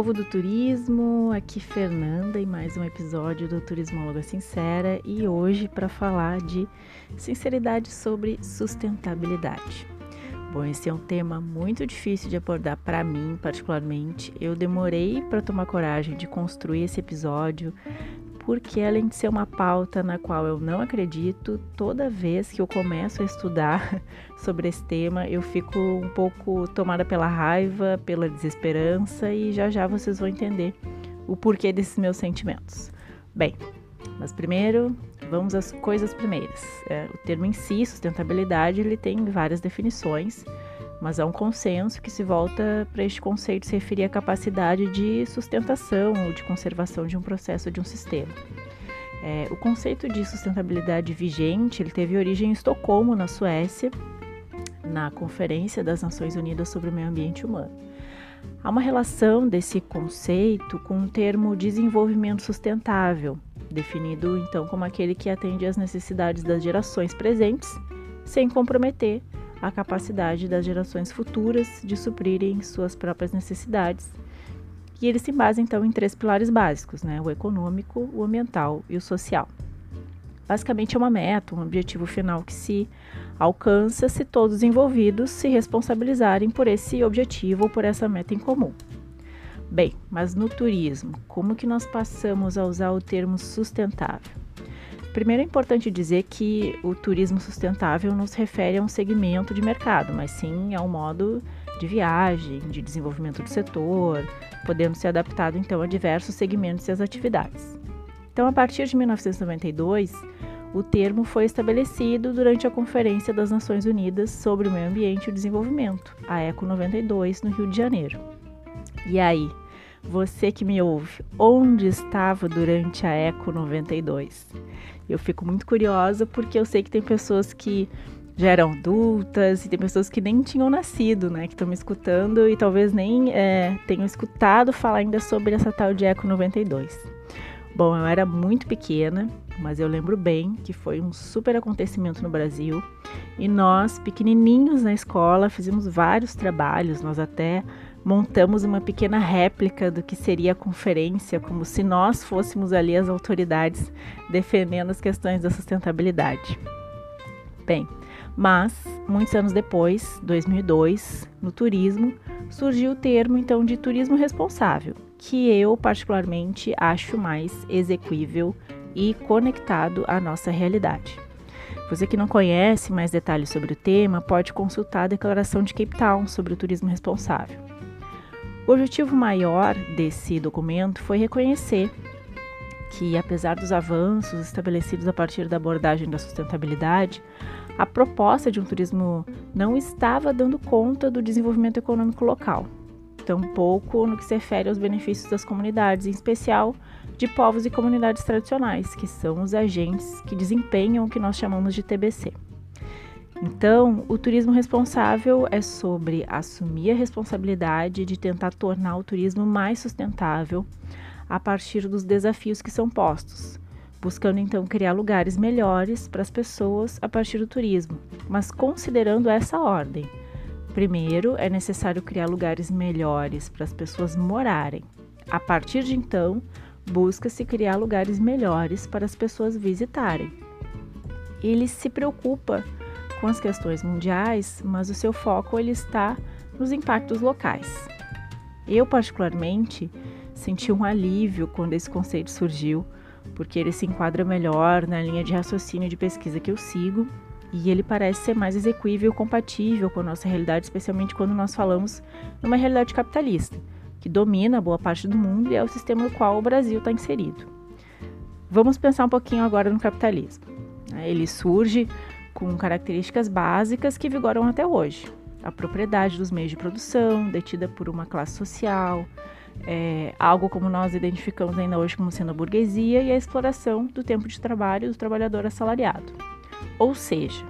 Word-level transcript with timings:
povo 0.00 0.14
do 0.14 0.24
turismo, 0.24 1.30
aqui 1.30 1.60
Fernanda 1.60 2.40
em 2.40 2.46
mais 2.46 2.74
um 2.74 2.82
episódio 2.82 3.46
do 3.46 3.60
Turismóloga 3.60 4.22
Sincera 4.22 4.98
e 5.04 5.28
hoje 5.28 5.68
para 5.68 5.90
falar 5.90 6.38
de 6.40 6.66
sinceridade 7.18 7.90
sobre 7.90 8.38
sustentabilidade. 8.42 9.86
Bom, 10.54 10.64
esse 10.64 10.88
é 10.88 10.94
um 10.94 10.98
tema 10.98 11.38
muito 11.38 11.86
difícil 11.86 12.30
de 12.30 12.36
abordar 12.38 12.78
para 12.78 13.04
mim, 13.04 13.38
particularmente. 13.42 14.32
Eu 14.40 14.56
demorei 14.56 15.20
para 15.28 15.42
tomar 15.42 15.66
coragem 15.66 16.16
de 16.16 16.26
construir 16.26 16.84
esse 16.84 16.98
episódio, 16.98 17.74
porque 18.44 18.80
além 18.80 19.08
de 19.08 19.14
ser 19.14 19.28
uma 19.28 19.46
pauta 19.46 20.02
na 20.02 20.18
qual 20.18 20.46
eu 20.46 20.58
não 20.58 20.80
acredito, 20.80 21.60
toda 21.76 22.10
vez 22.10 22.50
que 22.50 22.60
eu 22.60 22.66
começo 22.66 23.22
a 23.22 23.24
estudar 23.24 24.02
sobre 24.38 24.68
esse 24.68 24.82
tema, 24.84 25.28
eu 25.28 25.42
fico 25.42 25.78
um 25.78 26.08
pouco 26.08 26.66
tomada 26.68 27.04
pela 27.04 27.26
raiva, 27.26 28.00
pela 28.04 28.28
desesperança 28.28 29.32
e 29.32 29.52
já 29.52 29.70
já 29.70 29.86
vocês 29.86 30.18
vão 30.18 30.28
entender 30.28 30.74
o 31.26 31.36
porquê 31.36 31.72
desses 31.72 31.98
meus 31.98 32.16
sentimentos. 32.16 32.90
Bem, 33.34 33.54
mas 34.18 34.32
primeiro, 34.32 34.96
vamos 35.30 35.54
às 35.54 35.70
coisas 35.72 36.12
primeiras. 36.14 36.64
É, 36.88 37.06
o 37.12 37.18
termo 37.18 37.44
em 37.44 37.52
si, 37.52 37.86
sustentabilidade, 37.86 38.80
ele 38.80 38.96
tem 38.96 39.24
várias 39.26 39.60
definições, 39.60 40.44
mas 41.00 41.18
há 41.18 41.24
um 41.24 41.32
consenso 41.32 42.00
que 42.02 42.10
se 42.10 42.22
volta 42.22 42.86
para 42.92 43.04
este 43.04 43.20
conceito 43.20 43.66
se 43.66 43.72
referir 43.72 44.04
à 44.04 44.08
capacidade 44.08 44.86
de 44.92 45.24
sustentação 45.26 46.12
ou 46.26 46.32
de 46.32 46.42
conservação 46.44 47.06
de 47.06 47.16
um 47.16 47.22
processo 47.22 47.70
de 47.70 47.80
um 47.80 47.84
sistema. 47.84 48.32
É, 49.22 49.48
o 49.50 49.56
conceito 49.56 50.08
de 50.08 50.24
sustentabilidade 50.24 51.12
vigente 51.12 51.82
ele 51.82 51.90
teve 51.90 52.16
origem 52.16 52.50
em 52.50 52.52
Estocolmo, 52.52 53.14
na 53.14 53.26
Suécia, 53.26 53.90
na 54.84 55.10
Conferência 55.10 55.84
das 55.84 56.02
Nações 56.02 56.36
Unidas 56.36 56.68
sobre 56.68 56.90
o 56.90 56.92
Meio 56.92 57.08
Ambiente 57.08 57.44
Humano. 57.44 57.70
Há 58.62 58.70
uma 58.70 58.80
relação 58.80 59.46
desse 59.46 59.80
conceito 59.80 60.78
com 60.80 61.02
o 61.02 61.08
termo 61.08 61.54
desenvolvimento 61.54 62.42
sustentável, 62.42 63.38
definido 63.70 64.38
então 64.38 64.66
como 64.66 64.84
aquele 64.84 65.14
que 65.14 65.28
atende 65.28 65.66
às 65.66 65.76
necessidades 65.76 66.42
das 66.42 66.62
gerações 66.62 67.14
presentes, 67.14 67.70
sem 68.24 68.48
comprometer 68.48 69.22
a 69.60 69.70
capacidade 69.70 70.48
das 70.48 70.64
gerações 70.64 71.12
futuras 71.12 71.80
de 71.84 71.96
suprirem 71.96 72.62
suas 72.62 72.94
próprias 72.94 73.32
necessidades. 73.32 74.10
E 75.00 75.06
ele 75.06 75.18
se 75.18 75.32
basa 75.32 75.60
então 75.60 75.84
em 75.84 75.92
três 75.92 76.14
pilares 76.14 76.50
básicos, 76.50 77.02
né? 77.02 77.20
o 77.20 77.30
econômico, 77.30 78.08
o 78.12 78.22
ambiental 78.22 78.82
e 78.88 78.96
o 78.96 79.00
social. 79.00 79.48
Basicamente 80.46 80.96
é 80.96 80.98
uma 80.98 81.10
meta, 81.10 81.54
um 81.54 81.62
objetivo 81.62 82.06
final 82.06 82.42
que 82.42 82.52
se 82.52 82.88
alcança 83.38 84.08
se 84.08 84.24
todos 84.24 84.56
os 84.56 84.62
envolvidos 84.62 85.30
se 85.30 85.48
responsabilizarem 85.48 86.50
por 86.50 86.66
esse 86.66 87.04
objetivo 87.04 87.64
ou 87.64 87.70
por 87.70 87.84
essa 87.84 88.08
meta 88.08 88.34
em 88.34 88.38
comum. 88.38 88.72
Bem, 89.70 89.94
mas 90.10 90.34
no 90.34 90.48
turismo, 90.48 91.12
como 91.28 91.54
que 91.54 91.66
nós 91.66 91.86
passamos 91.86 92.58
a 92.58 92.64
usar 92.64 92.90
o 92.90 93.00
termo 93.00 93.38
sustentável? 93.38 94.32
Primeiro 95.12 95.42
é 95.42 95.44
importante 95.44 95.90
dizer 95.90 96.22
que 96.22 96.78
o 96.84 96.94
turismo 96.94 97.40
sustentável 97.40 98.14
não 98.14 98.26
se 98.26 98.38
refere 98.38 98.78
a 98.78 98.82
um 98.82 98.88
segmento 98.88 99.52
de 99.52 99.60
mercado, 99.60 100.12
mas 100.12 100.30
sim 100.30 100.74
a 100.74 100.82
um 100.82 100.88
modo 100.88 101.42
de 101.80 101.86
viagem, 101.86 102.60
de 102.70 102.80
desenvolvimento 102.80 103.42
do 103.42 103.48
setor, 103.48 104.24
podendo 104.64 104.96
ser 104.96 105.08
adaptado 105.08 105.58
então 105.58 105.82
a 105.82 105.86
diversos 105.86 106.34
segmentos 106.34 106.86
e 106.86 106.92
as 106.92 107.00
atividades. 107.00 107.76
Então, 108.32 108.46
a 108.46 108.52
partir 108.52 108.86
de 108.86 108.96
1992, 108.96 110.12
o 110.72 110.82
termo 110.82 111.24
foi 111.24 111.44
estabelecido 111.44 112.32
durante 112.32 112.66
a 112.66 112.70
Conferência 112.70 113.34
das 113.34 113.50
Nações 113.50 113.86
Unidas 113.86 114.30
sobre 114.30 114.68
o 114.68 114.70
Meio 114.70 114.88
Ambiente 114.88 115.26
e 115.26 115.30
o 115.30 115.34
Desenvolvimento, 115.34 116.16
a 116.28 116.40
ECO 116.40 116.64
92, 116.64 117.42
no 117.42 117.50
Rio 117.50 117.68
de 117.68 117.76
Janeiro. 117.76 118.20
E 119.06 119.18
aí, 119.18 119.50
você 120.02 120.50
que 120.50 120.64
me 120.64 120.80
ouve, 120.80 121.24
onde 121.38 121.86
estava 121.86 122.48
durante 122.48 123.06
a 123.06 123.14
ECO 123.14 123.52
92? 123.52 124.46
Eu 125.08 125.18
fico 125.18 125.44
muito 125.44 125.66
curiosa 125.66 126.26
porque 126.26 126.58
eu 126.58 126.64
sei 126.64 126.82
que 126.82 126.90
tem 126.90 127.02
pessoas 127.02 127.52
que 127.52 127.88
já 128.36 128.48
eram 128.48 128.72
adultas 128.72 129.66
e 129.66 129.68
tem 129.68 129.78
pessoas 129.78 130.08
que 130.08 130.20
nem 130.20 130.40
tinham 130.40 130.70
nascido, 130.70 131.30
né? 131.30 131.46
Que 131.46 131.54
estão 131.54 131.68
me 131.68 131.74
escutando 131.74 132.48
e 132.48 132.56
talvez 132.56 132.92
nem 132.92 133.32
é, 133.32 133.78
tenham 133.86 134.04
escutado 134.04 134.72
falar 134.72 134.98
ainda 134.98 135.20
sobre 135.20 135.54
essa 135.54 135.70
tal 135.70 135.92
de 135.92 136.04
Eco 136.04 136.26
92. 136.26 136.98
Bom, 137.74 137.96
eu 137.96 138.06
era 138.06 138.26
muito 138.26 138.66
pequena, 138.66 139.28
mas 139.58 139.78
eu 139.78 139.86
lembro 139.86 140.16
bem 140.16 140.54
que 140.64 140.72
foi 140.72 141.00
um 141.00 141.12
super 141.12 141.54
acontecimento 141.54 142.22
no 142.22 142.30
Brasil 142.30 142.82
e 143.38 143.46
nós, 143.46 143.98
pequenininhos 143.98 144.82
na 144.82 144.92
escola, 144.92 145.48
fizemos 145.48 145.86
vários 145.86 146.34
trabalhos, 146.34 147.00
nós 147.00 147.18
até 147.18 147.62
montamos 148.04 148.64
uma 148.64 148.80
pequena 148.80 149.18
réplica 149.18 149.90
do 149.90 150.02
que 150.02 150.16
seria 150.16 150.52
a 150.52 150.54
conferência, 150.54 151.40
como 151.40 151.64
se 151.64 151.82
nós 151.82 152.24
fôssemos 152.24 152.72
ali 152.72 152.96
as 152.96 153.08
autoridades 153.08 153.92
defendendo 154.30 154.90
as 154.90 155.00
questões 155.00 155.42
da 155.42 155.50
sustentabilidade. 155.50 156.58
Bem, 157.66 157.86
mas 158.36 158.74
muitos 159.08 159.34
anos 159.34 159.52
depois, 159.52 160.20
2002, 160.22 161.28
no 161.40 161.52
turismo, 161.52 162.14
surgiu 162.48 162.92
o 162.92 162.96
termo 162.96 163.36
então 163.36 163.64
de 163.64 163.76
turismo 163.76 164.16
responsável, 164.16 164.94
que 165.18 165.50
eu 165.50 165.76
particularmente 165.76 166.74
acho 166.76 167.16
mais 167.16 167.66
execuível 167.68 168.54
e 168.94 169.14
conectado 169.14 170.04
à 170.08 170.20
nossa 170.20 170.50
realidade. 170.50 171.18
Você 171.88 172.06
que 172.06 172.16
não 172.16 172.26
conhece 172.26 172.92
mais 172.92 173.10
detalhes 173.10 173.48
sobre 173.48 173.72
o 173.72 173.76
tema, 173.76 174.20
pode 174.20 174.52
consultar 174.52 175.04
a 175.04 175.08
declaração 175.08 175.62
de 175.62 175.74
Cape 175.74 175.96
Town 175.96 176.26
sobre 176.26 176.52
o 176.52 176.56
turismo 176.56 176.88
responsável. 176.88 177.69
O 178.66 178.72
objetivo 178.72 179.16
maior 179.16 179.74
desse 179.96 180.38
documento 180.38 181.02
foi 181.02 181.18
reconhecer 181.18 181.90
que, 182.90 183.16
apesar 183.16 183.56
dos 183.56 183.72
avanços 183.72 184.40
estabelecidos 184.40 185.08
a 185.08 185.12
partir 185.12 185.48
da 185.48 185.56
abordagem 185.56 186.08
da 186.08 186.18
sustentabilidade, 186.18 187.22
a 187.78 187.86
proposta 187.86 188.50
de 188.50 188.60
um 188.60 188.64
turismo 188.64 189.24
não 189.54 189.76
estava 189.76 190.32
dando 190.32 190.58
conta 190.58 191.10
do 191.10 191.22
desenvolvimento 191.22 191.78
econômico 191.78 192.24
local, 192.24 192.66
tampouco 193.24 194.06
no 194.06 194.16
que 194.16 194.24
se 194.24 194.34
refere 194.34 194.68
aos 194.68 194.78
benefícios 194.78 195.30
das 195.30 195.44
comunidades, 195.44 196.06
em 196.06 196.10
especial 196.10 196.74
de 197.16 197.26
povos 197.28 197.64
e 197.64 197.70
comunidades 197.70 198.24
tradicionais, 198.24 198.94
que 198.94 199.06
são 199.06 199.42
os 199.42 199.54
agentes 199.54 200.20
que 200.22 200.36
desempenham 200.36 201.04
o 201.04 201.08
que 201.08 201.18
nós 201.18 201.36
chamamos 201.36 201.74
de 201.74 201.82
TBC. 201.82 202.32
Então, 203.42 204.04
o 204.06 204.18
turismo 204.18 204.52
responsável 204.52 205.48
é 205.50 205.62
sobre 205.62 206.24
assumir 206.28 206.90
a 206.90 206.94
responsabilidade 206.94 208.04
de 208.04 208.18
tentar 208.18 208.52
tornar 208.52 208.98
o 208.98 209.04
turismo 209.04 209.46
mais 209.46 209.78
sustentável 209.78 210.66
a 211.26 211.40
partir 211.40 211.88
dos 211.88 212.04
desafios 212.04 212.60
que 212.60 212.70
são 212.70 212.88
postos, 212.90 213.58
buscando 214.00 214.38
então 214.38 214.66
criar 214.66 214.92
lugares 214.92 215.38
melhores 215.38 216.06
para 216.06 216.20
as 216.20 216.30
pessoas 216.30 216.98
a 217.00 217.08
partir 217.08 217.38
do 217.38 217.46
turismo, 217.46 217.98
mas 218.28 218.50
considerando 218.50 219.30
essa 219.30 219.58
ordem. 219.58 220.06
Primeiro, 220.74 221.34
é 221.38 221.48
necessário 221.48 222.02
criar 222.02 222.26
lugares 222.26 222.70
melhores 222.70 223.48
para 223.48 223.64
as 223.64 223.72
pessoas 223.72 224.14
morarem. 224.16 224.84
A 225.30 225.40
partir 225.40 225.82
de 225.82 225.96
então, 225.96 226.42
busca-se 226.90 227.44
criar 227.44 227.76
lugares 227.76 228.18
melhores 228.18 228.86
para 228.86 229.04
as 229.04 229.14
pessoas 229.14 229.56
visitarem. 229.56 230.30
Ele 231.42 231.66
se 231.66 231.88
preocupa 231.88 232.64
com 233.20 233.26
as 233.26 233.38
questões 233.38 233.82
mundiais, 233.82 234.62
mas 234.64 234.88
o 234.88 234.94
seu 234.94 235.12
foco 235.12 235.58
ele 235.58 235.70
está 235.70 236.16
nos 236.58 236.72
impactos 236.72 237.20
locais. 237.20 237.88
Eu 238.66 238.86
particularmente 238.86 239.90
senti 240.34 240.72
um 240.72 240.84
alívio 240.84 241.46
quando 241.46 241.74
esse 241.74 241.88
conceito 241.88 242.30
surgiu, 242.30 242.84
porque 243.34 243.58
ele 243.58 243.72
se 243.72 243.86
enquadra 243.86 244.24
melhor 244.24 244.86
na 244.86 245.02
linha 245.02 245.22
de 245.22 245.32
raciocínio 245.32 245.88
de 245.88 245.96
pesquisa 245.96 246.40
que 246.40 246.50
eu 246.50 246.56
sigo 246.56 247.06
e 247.52 247.70
ele 247.70 247.82
parece 247.82 248.22
ser 248.22 248.34
mais 248.34 248.56
execuível 248.56 249.10
e 249.10 249.14
compatível 249.14 249.90
com 249.90 250.00
a 250.00 250.04
nossa 250.04 250.28
realidade, 250.28 250.66
especialmente 250.66 251.14
quando 251.14 251.34
nós 251.34 251.54
falamos 251.54 252.02
numa 252.42 252.56
realidade 252.56 252.94
capitalista, 252.94 253.58
que 253.98 254.08
domina 254.08 254.60
boa 254.60 254.78
parte 254.78 255.06
do 255.08 255.16
mundo 255.16 255.52
e 255.52 255.56
é 255.56 255.62
o 255.62 255.68
sistema 255.68 256.04
no 256.04 256.10
qual 256.10 256.38
o 256.38 256.42
Brasil 256.42 256.78
está 256.78 256.92
inserido. 256.92 257.46
Vamos 258.50 258.78
pensar 258.78 259.04
um 259.04 259.08
pouquinho 259.08 259.44
agora 259.44 259.70
no 259.70 259.78
capitalismo. 259.78 260.44
Ele 261.04 261.26
surge 261.26 261.88
com 262.40 262.56
características 262.56 263.28
básicas 263.28 263.98
que 263.98 264.08
vigoram 264.08 264.44
até 264.44 264.66
hoje. 264.66 265.12
A 265.42 265.52
propriedade 265.52 266.16
dos 266.16 266.30
meios 266.30 266.50
de 266.50 266.56
produção, 266.56 267.30
detida 267.30 267.68
por 267.68 267.86
uma 267.86 268.06
classe 268.06 268.32
social, 268.32 269.04
é, 269.66 270.14
algo 270.18 270.48
como 270.48 270.70
nós 270.70 270.94
identificamos 270.94 271.58
ainda 271.58 271.78
hoje 271.78 271.98
como 271.98 272.10
sendo 272.10 272.30
a 272.30 272.34
burguesia, 272.34 273.02
e 273.02 273.12
a 273.12 273.16
exploração 273.16 273.86
do 273.86 274.02
tempo 274.02 274.26
de 274.26 274.40
trabalho 274.40 274.88
do 274.88 274.96
trabalhador 274.96 275.44
assalariado. 275.44 276.12
Ou 276.78 276.94
seja, 276.94 277.44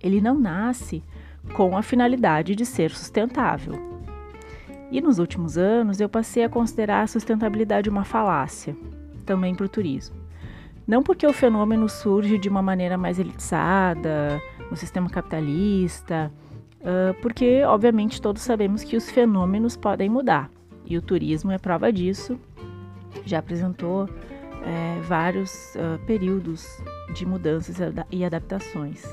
ele 0.00 0.20
não 0.20 0.36
nasce 0.36 1.02
com 1.54 1.76
a 1.76 1.82
finalidade 1.82 2.56
de 2.56 2.66
ser 2.66 2.90
sustentável. 2.90 3.74
E 4.90 5.00
nos 5.00 5.20
últimos 5.20 5.56
anos 5.56 6.00
eu 6.00 6.08
passei 6.08 6.42
a 6.42 6.48
considerar 6.48 7.02
a 7.02 7.06
sustentabilidade 7.06 7.88
uma 7.88 8.04
falácia, 8.04 8.76
também 9.24 9.54
para 9.54 9.66
o 9.66 9.68
turismo. 9.68 10.21
Não 10.86 11.02
porque 11.02 11.26
o 11.26 11.32
fenômeno 11.32 11.88
surge 11.88 12.38
de 12.38 12.48
uma 12.48 12.62
maneira 12.62 12.98
mais 12.98 13.18
elitizada, 13.18 14.40
no 14.70 14.76
sistema 14.76 15.08
capitalista, 15.08 16.32
porque, 17.20 17.62
obviamente, 17.62 18.20
todos 18.20 18.42
sabemos 18.42 18.82
que 18.82 18.96
os 18.96 19.08
fenômenos 19.08 19.76
podem 19.76 20.08
mudar. 20.08 20.50
E 20.84 20.96
o 20.98 21.02
turismo 21.02 21.52
é 21.52 21.58
prova 21.58 21.92
disso, 21.92 22.38
já 23.24 23.38
apresentou 23.38 24.08
é, 24.64 25.00
vários 25.02 25.74
uh, 25.74 25.98
períodos 26.06 26.66
de 27.14 27.26
mudanças 27.26 27.76
e 28.10 28.24
adaptações. 28.24 29.04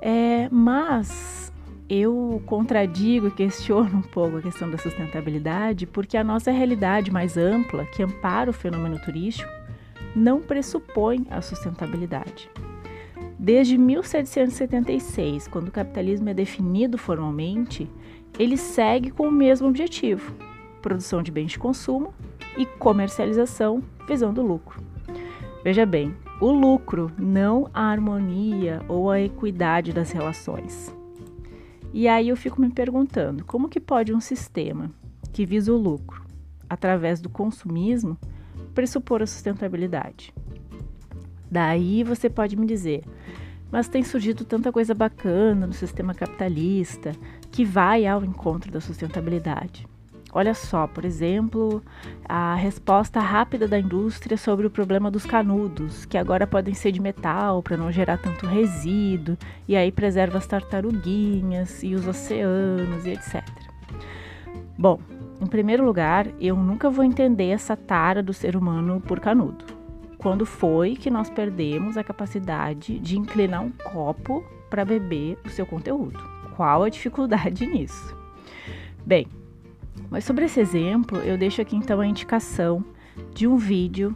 É, 0.00 0.48
mas 0.50 1.52
eu 1.88 2.42
contradigo 2.46 3.28
e 3.28 3.30
questiono 3.30 3.98
um 3.98 4.02
pouco 4.02 4.36
a 4.36 4.42
questão 4.42 4.70
da 4.70 4.78
sustentabilidade, 4.78 5.86
porque 5.86 6.16
a 6.16 6.24
nossa 6.24 6.50
realidade 6.50 7.10
mais 7.10 7.36
ampla, 7.36 7.84
que 7.86 8.02
ampara 8.02 8.50
o 8.50 8.52
fenômeno 8.52 8.98
turístico, 9.00 9.50
não 10.14 10.40
pressupõe 10.40 11.26
a 11.30 11.40
sustentabilidade. 11.40 12.50
Desde 13.38 13.78
1776, 13.78 15.46
quando 15.48 15.68
o 15.68 15.72
capitalismo 15.72 16.28
é 16.28 16.34
definido 16.34 16.98
formalmente, 16.98 17.88
ele 18.38 18.56
segue 18.56 19.10
com 19.10 19.28
o 19.28 19.32
mesmo 19.32 19.68
objetivo: 19.68 20.34
produção 20.82 21.22
de 21.22 21.30
bens 21.30 21.52
de 21.52 21.58
consumo 21.58 22.12
e 22.56 22.66
comercialização 22.66 23.82
visando 24.06 24.42
lucro. 24.42 24.82
Veja 25.62 25.86
bem, 25.86 26.14
o 26.40 26.50
lucro, 26.50 27.10
não 27.18 27.68
a 27.74 27.82
harmonia 27.82 28.80
ou 28.88 29.10
a 29.10 29.20
equidade 29.20 29.92
das 29.92 30.10
relações. 30.10 30.94
E 31.92 32.06
aí 32.06 32.28
eu 32.28 32.36
fico 32.36 32.60
me 32.60 32.70
perguntando, 32.70 33.44
como 33.44 33.68
que 33.68 33.80
pode 33.80 34.12
um 34.12 34.20
sistema 34.20 34.90
que 35.32 35.46
visa 35.46 35.72
o 35.72 35.76
lucro 35.76 36.24
através 36.68 37.20
do 37.20 37.28
consumismo 37.28 38.18
pressupor 38.78 39.20
a 39.22 39.26
sustentabilidade? 39.26 40.32
Daí 41.50 42.04
você 42.04 42.30
pode 42.30 42.54
me 42.54 42.64
dizer, 42.64 43.02
mas 43.72 43.88
tem 43.88 44.04
surgido 44.04 44.44
tanta 44.44 44.70
coisa 44.70 44.94
bacana 44.94 45.66
no 45.66 45.72
sistema 45.72 46.14
capitalista 46.14 47.10
que 47.50 47.64
vai 47.64 48.06
ao 48.06 48.24
encontro 48.24 48.70
da 48.70 48.80
sustentabilidade. 48.80 49.84
Olha 50.32 50.54
só, 50.54 50.86
por 50.86 51.04
exemplo, 51.04 51.82
a 52.28 52.54
resposta 52.54 53.18
rápida 53.18 53.66
da 53.66 53.80
indústria 53.80 54.36
sobre 54.36 54.68
o 54.68 54.70
problema 54.70 55.10
dos 55.10 55.26
canudos, 55.26 56.04
que 56.04 56.16
agora 56.16 56.46
podem 56.46 56.72
ser 56.72 56.92
de 56.92 57.00
metal 57.00 57.60
para 57.64 57.76
não 57.76 57.90
gerar 57.90 58.18
tanto 58.18 58.46
resíduo, 58.46 59.36
e 59.66 59.74
aí 59.74 59.90
preserva 59.90 60.38
as 60.38 60.46
tartaruguinhas 60.46 61.82
e 61.82 61.96
os 61.96 62.06
oceanos 62.06 63.04
e 63.04 63.10
etc. 63.10 63.42
Bom, 64.78 65.00
em 65.40 65.46
primeiro 65.46 65.84
lugar, 65.84 66.26
eu 66.40 66.56
nunca 66.56 66.90
vou 66.90 67.04
entender 67.04 67.48
essa 67.50 67.76
tara 67.76 68.22
do 68.22 68.32
ser 68.32 68.56
humano 68.56 69.00
por 69.00 69.20
canudo. 69.20 69.64
Quando 70.18 70.44
foi 70.44 70.96
que 70.96 71.10
nós 71.10 71.30
perdemos 71.30 71.96
a 71.96 72.02
capacidade 72.02 72.98
de 72.98 73.16
inclinar 73.16 73.62
um 73.62 73.70
copo 73.70 74.44
para 74.68 74.84
beber 74.84 75.38
o 75.46 75.48
seu 75.48 75.64
conteúdo? 75.64 76.18
Qual 76.56 76.82
a 76.82 76.88
dificuldade 76.88 77.64
nisso? 77.70 78.16
Bem, 79.06 79.28
mas 80.10 80.24
sobre 80.24 80.46
esse 80.46 80.58
exemplo, 80.58 81.18
eu 81.18 81.38
deixo 81.38 81.62
aqui 81.62 81.76
então 81.76 82.00
a 82.00 82.06
indicação 82.06 82.84
de 83.32 83.46
um 83.46 83.56
vídeo 83.56 84.12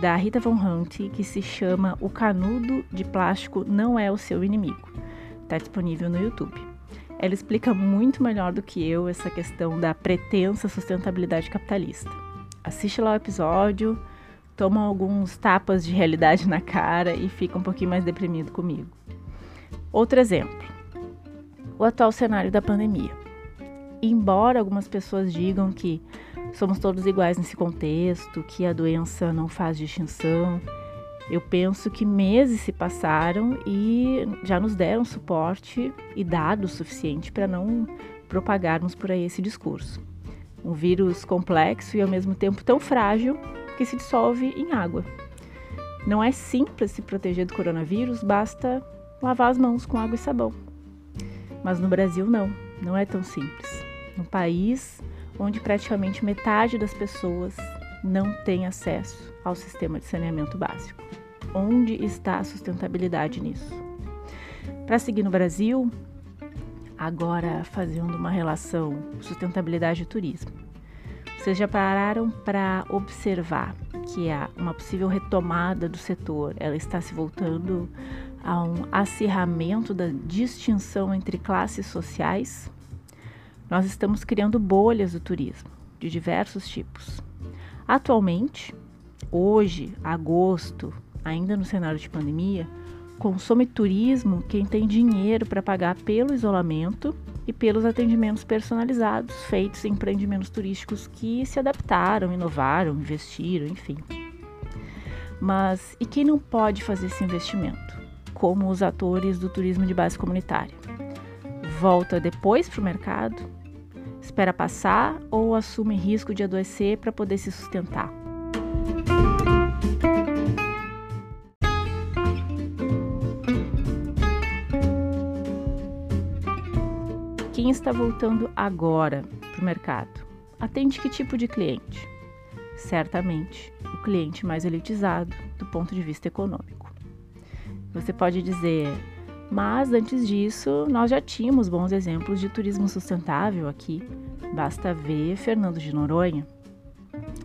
da 0.00 0.14
Rita 0.14 0.38
Von 0.38 0.54
Hunt 0.54 1.08
que 1.10 1.24
se 1.24 1.40
chama 1.40 1.96
O 2.00 2.10
Canudo 2.10 2.84
de 2.92 3.02
Plástico 3.02 3.64
Não 3.66 3.98
é 3.98 4.12
o 4.12 4.18
Seu 4.18 4.44
Inimigo. 4.44 4.88
Está 5.42 5.56
disponível 5.56 6.10
no 6.10 6.20
YouTube. 6.20 6.75
Ela 7.18 7.34
explica 7.34 7.72
muito 7.72 8.22
melhor 8.22 8.52
do 8.52 8.62
que 8.62 8.86
eu 8.86 9.08
essa 9.08 9.30
questão 9.30 9.80
da 9.80 9.94
pretensa 9.94 10.68
sustentabilidade 10.68 11.50
capitalista. 11.50 12.10
Assiste 12.62 13.00
lá 13.00 13.12
o 13.12 13.16
episódio, 13.16 13.98
toma 14.56 14.82
alguns 14.82 15.36
tapas 15.36 15.84
de 15.84 15.92
realidade 15.92 16.48
na 16.48 16.60
cara 16.60 17.14
e 17.14 17.28
fica 17.28 17.58
um 17.58 17.62
pouquinho 17.62 17.90
mais 17.90 18.04
deprimido 18.04 18.52
comigo. 18.52 18.88
Outro 19.92 20.20
exemplo: 20.20 20.68
o 21.78 21.84
atual 21.84 22.12
cenário 22.12 22.50
da 22.50 22.60
pandemia 22.60 23.26
embora 24.02 24.58
algumas 24.58 24.88
pessoas 24.88 25.32
digam 25.32 25.72
que 25.72 26.02
somos 26.52 26.78
todos 26.78 27.06
iguais 27.06 27.36
nesse 27.36 27.56
contexto, 27.56 28.42
que 28.42 28.64
a 28.64 28.72
doença 28.72 29.32
não 29.32 29.48
faz 29.48 29.76
distinção, 29.76 30.60
eu 31.28 31.40
penso 31.40 31.90
que 31.90 32.04
meses 32.04 32.60
se 32.60 32.72
passaram 32.72 33.58
e 33.66 34.26
já 34.44 34.60
nos 34.60 34.76
deram 34.76 35.04
suporte 35.04 35.92
e 36.14 36.22
dados 36.22 36.72
suficiente 36.72 37.32
para 37.32 37.48
não 37.48 37.86
propagarmos 38.28 38.94
por 38.94 39.10
aí 39.10 39.24
esse 39.24 39.42
discurso. 39.42 40.00
Um 40.64 40.72
vírus 40.72 41.24
complexo 41.24 41.96
e 41.96 42.02
ao 42.02 42.08
mesmo 42.08 42.34
tempo 42.34 42.64
tão 42.64 42.78
frágil 42.78 43.38
que 43.76 43.84
se 43.84 43.96
dissolve 43.96 44.54
em 44.56 44.72
água. 44.72 45.04
Não 46.06 46.22
é 46.22 46.30
simples 46.30 46.92
se 46.92 47.02
proteger 47.02 47.46
do 47.46 47.54
coronavírus, 47.54 48.22
basta 48.22 48.82
lavar 49.20 49.50
as 49.50 49.58
mãos 49.58 49.84
com 49.84 49.98
água 49.98 50.14
e 50.14 50.18
sabão. 50.18 50.52
Mas 51.64 51.80
no 51.80 51.88
Brasil 51.88 52.26
não, 52.26 52.52
não 52.80 52.96
é 52.96 53.04
tão 53.04 53.22
simples 53.24 53.84
no 54.16 54.24
país 54.24 55.02
onde 55.38 55.60
praticamente 55.60 56.24
metade 56.24 56.78
das 56.78 56.94
pessoas 56.94 57.56
não 58.06 58.32
tem 58.44 58.66
acesso 58.66 59.34
ao 59.44 59.54
sistema 59.54 59.98
de 59.98 60.06
saneamento 60.06 60.56
básico. 60.56 61.02
Onde 61.54 61.94
está 62.04 62.38
a 62.38 62.44
sustentabilidade 62.44 63.40
nisso? 63.40 63.74
Para 64.86 64.98
seguir 64.98 65.22
no 65.22 65.30
Brasil, 65.30 65.90
agora 66.96 67.64
fazendo 67.64 68.16
uma 68.16 68.30
relação 68.30 69.02
sustentabilidade 69.20 70.02
e 70.02 70.06
turismo. 70.06 70.52
Vocês 71.38 71.58
já 71.58 71.68
pararam 71.68 72.30
para 72.30 72.84
observar 72.88 73.74
que 74.12 74.30
há 74.30 74.48
uma 74.56 74.74
possível 74.74 75.08
retomada 75.08 75.88
do 75.88 75.96
setor? 75.96 76.54
Ela 76.58 76.76
está 76.76 77.00
se 77.00 77.14
voltando 77.14 77.88
a 78.42 78.62
um 78.62 78.84
acirramento 78.90 79.92
da 79.92 80.08
distinção 80.24 81.14
entre 81.14 81.38
classes 81.38 81.86
sociais? 81.86 82.70
Nós 83.68 83.84
estamos 83.84 84.24
criando 84.24 84.58
bolhas 84.58 85.12
do 85.12 85.20
turismo 85.20 85.70
de 85.98 86.10
diversos 86.10 86.68
tipos. 86.68 87.20
Atualmente, 87.86 88.74
hoje, 89.30 89.94
agosto, 90.02 90.92
ainda 91.24 91.56
no 91.56 91.64
cenário 91.64 91.98
de 91.98 92.10
pandemia, 92.10 92.66
consome 93.16 93.64
turismo 93.64 94.42
quem 94.42 94.66
tem 94.66 94.86
dinheiro 94.86 95.46
para 95.46 95.62
pagar 95.62 95.94
pelo 95.94 96.34
isolamento 96.34 97.14
e 97.46 97.52
pelos 97.52 97.84
atendimentos 97.84 98.42
personalizados 98.42 99.34
feitos 99.44 99.84
em 99.84 99.92
empreendimentos 99.92 100.50
turísticos 100.50 101.06
que 101.06 101.46
se 101.46 101.60
adaptaram, 101.60 102.32
inovaram, 102.32 102.92
investiram, 102.92 103.66
enfim. 103.66 103.98
Mas 105.40 105.96
e 106.00 106.04
quem 106.04 106.24
não 106.24 106.38
pode 106.38 106.82
fazer 106.82 107.06
esse 107.06 107.22
investimento? 107.22 107.96
Como 108.34 108.68
os 108.68 108.82
atores 108.82 109.38
do 109.38 109.48
turismo 109.48 109.86
de 109.86 109.94
base 109.94 110.18
comunitária. 110.18 110.74
Volta 111.78 112.18
depois 112.18 112.68
para 112.68 112.80
o 112.80 112.84
mercado 112.84 113.55
espera 114.36 114.52
passar 114.52 115.18
ou 115.30 115.54
assume 115.54 115.96
risco 115.96 116.34
de 116.34 116.44
adoecer 116.44 116.98
para 116.98 117.10
poder 117.10 117.38
se 117.38 117.50
sustentar. 117.50 118.12
Quem 127.54 127.70
está 127.70 127.90
voltando 127.92 128.50
agora 128.54 129.24
para 129.52 129.62
o 129.62 129.64
mercado? 129.64 130.26
Atende 130.60 131.00
que 131.00 131.08
tipo 131.08 131.38
de 131.38 131.48
cliente? 131.48 132.06
Certamente 132.76 133.72
o 133.86 134.02
cliente 134.02 134.44
mais 134.44 134.66
elitizado 134.66 135.34
do 135.56 135.64
ponto 135.64 135.94
de 135.94 136.02
vista 136.02 136.28
econômico. 136.28 136.92
Você 137.94 138.12
pode 138.12 138.42
dizer, 138.42 138.88
mas 139.50 139.92
antes 139.92 140.26
disso, 140.26 140.86
nós 140.90 141.10
já 141.10 141.20
tínhamos 141.20 141.68
bons 141.68 141.92
exemplos 141.92 142.40
de 142.40 142.48
turismo 142.48 142.88
sustentável 142.88 143.68
aqui. 143.68 144.02
Basta 144.54 144.92
ver 144.92 145.36
Fernando 145.36 145.78
de 145.78 145.94
Noronha. 145.94 146.46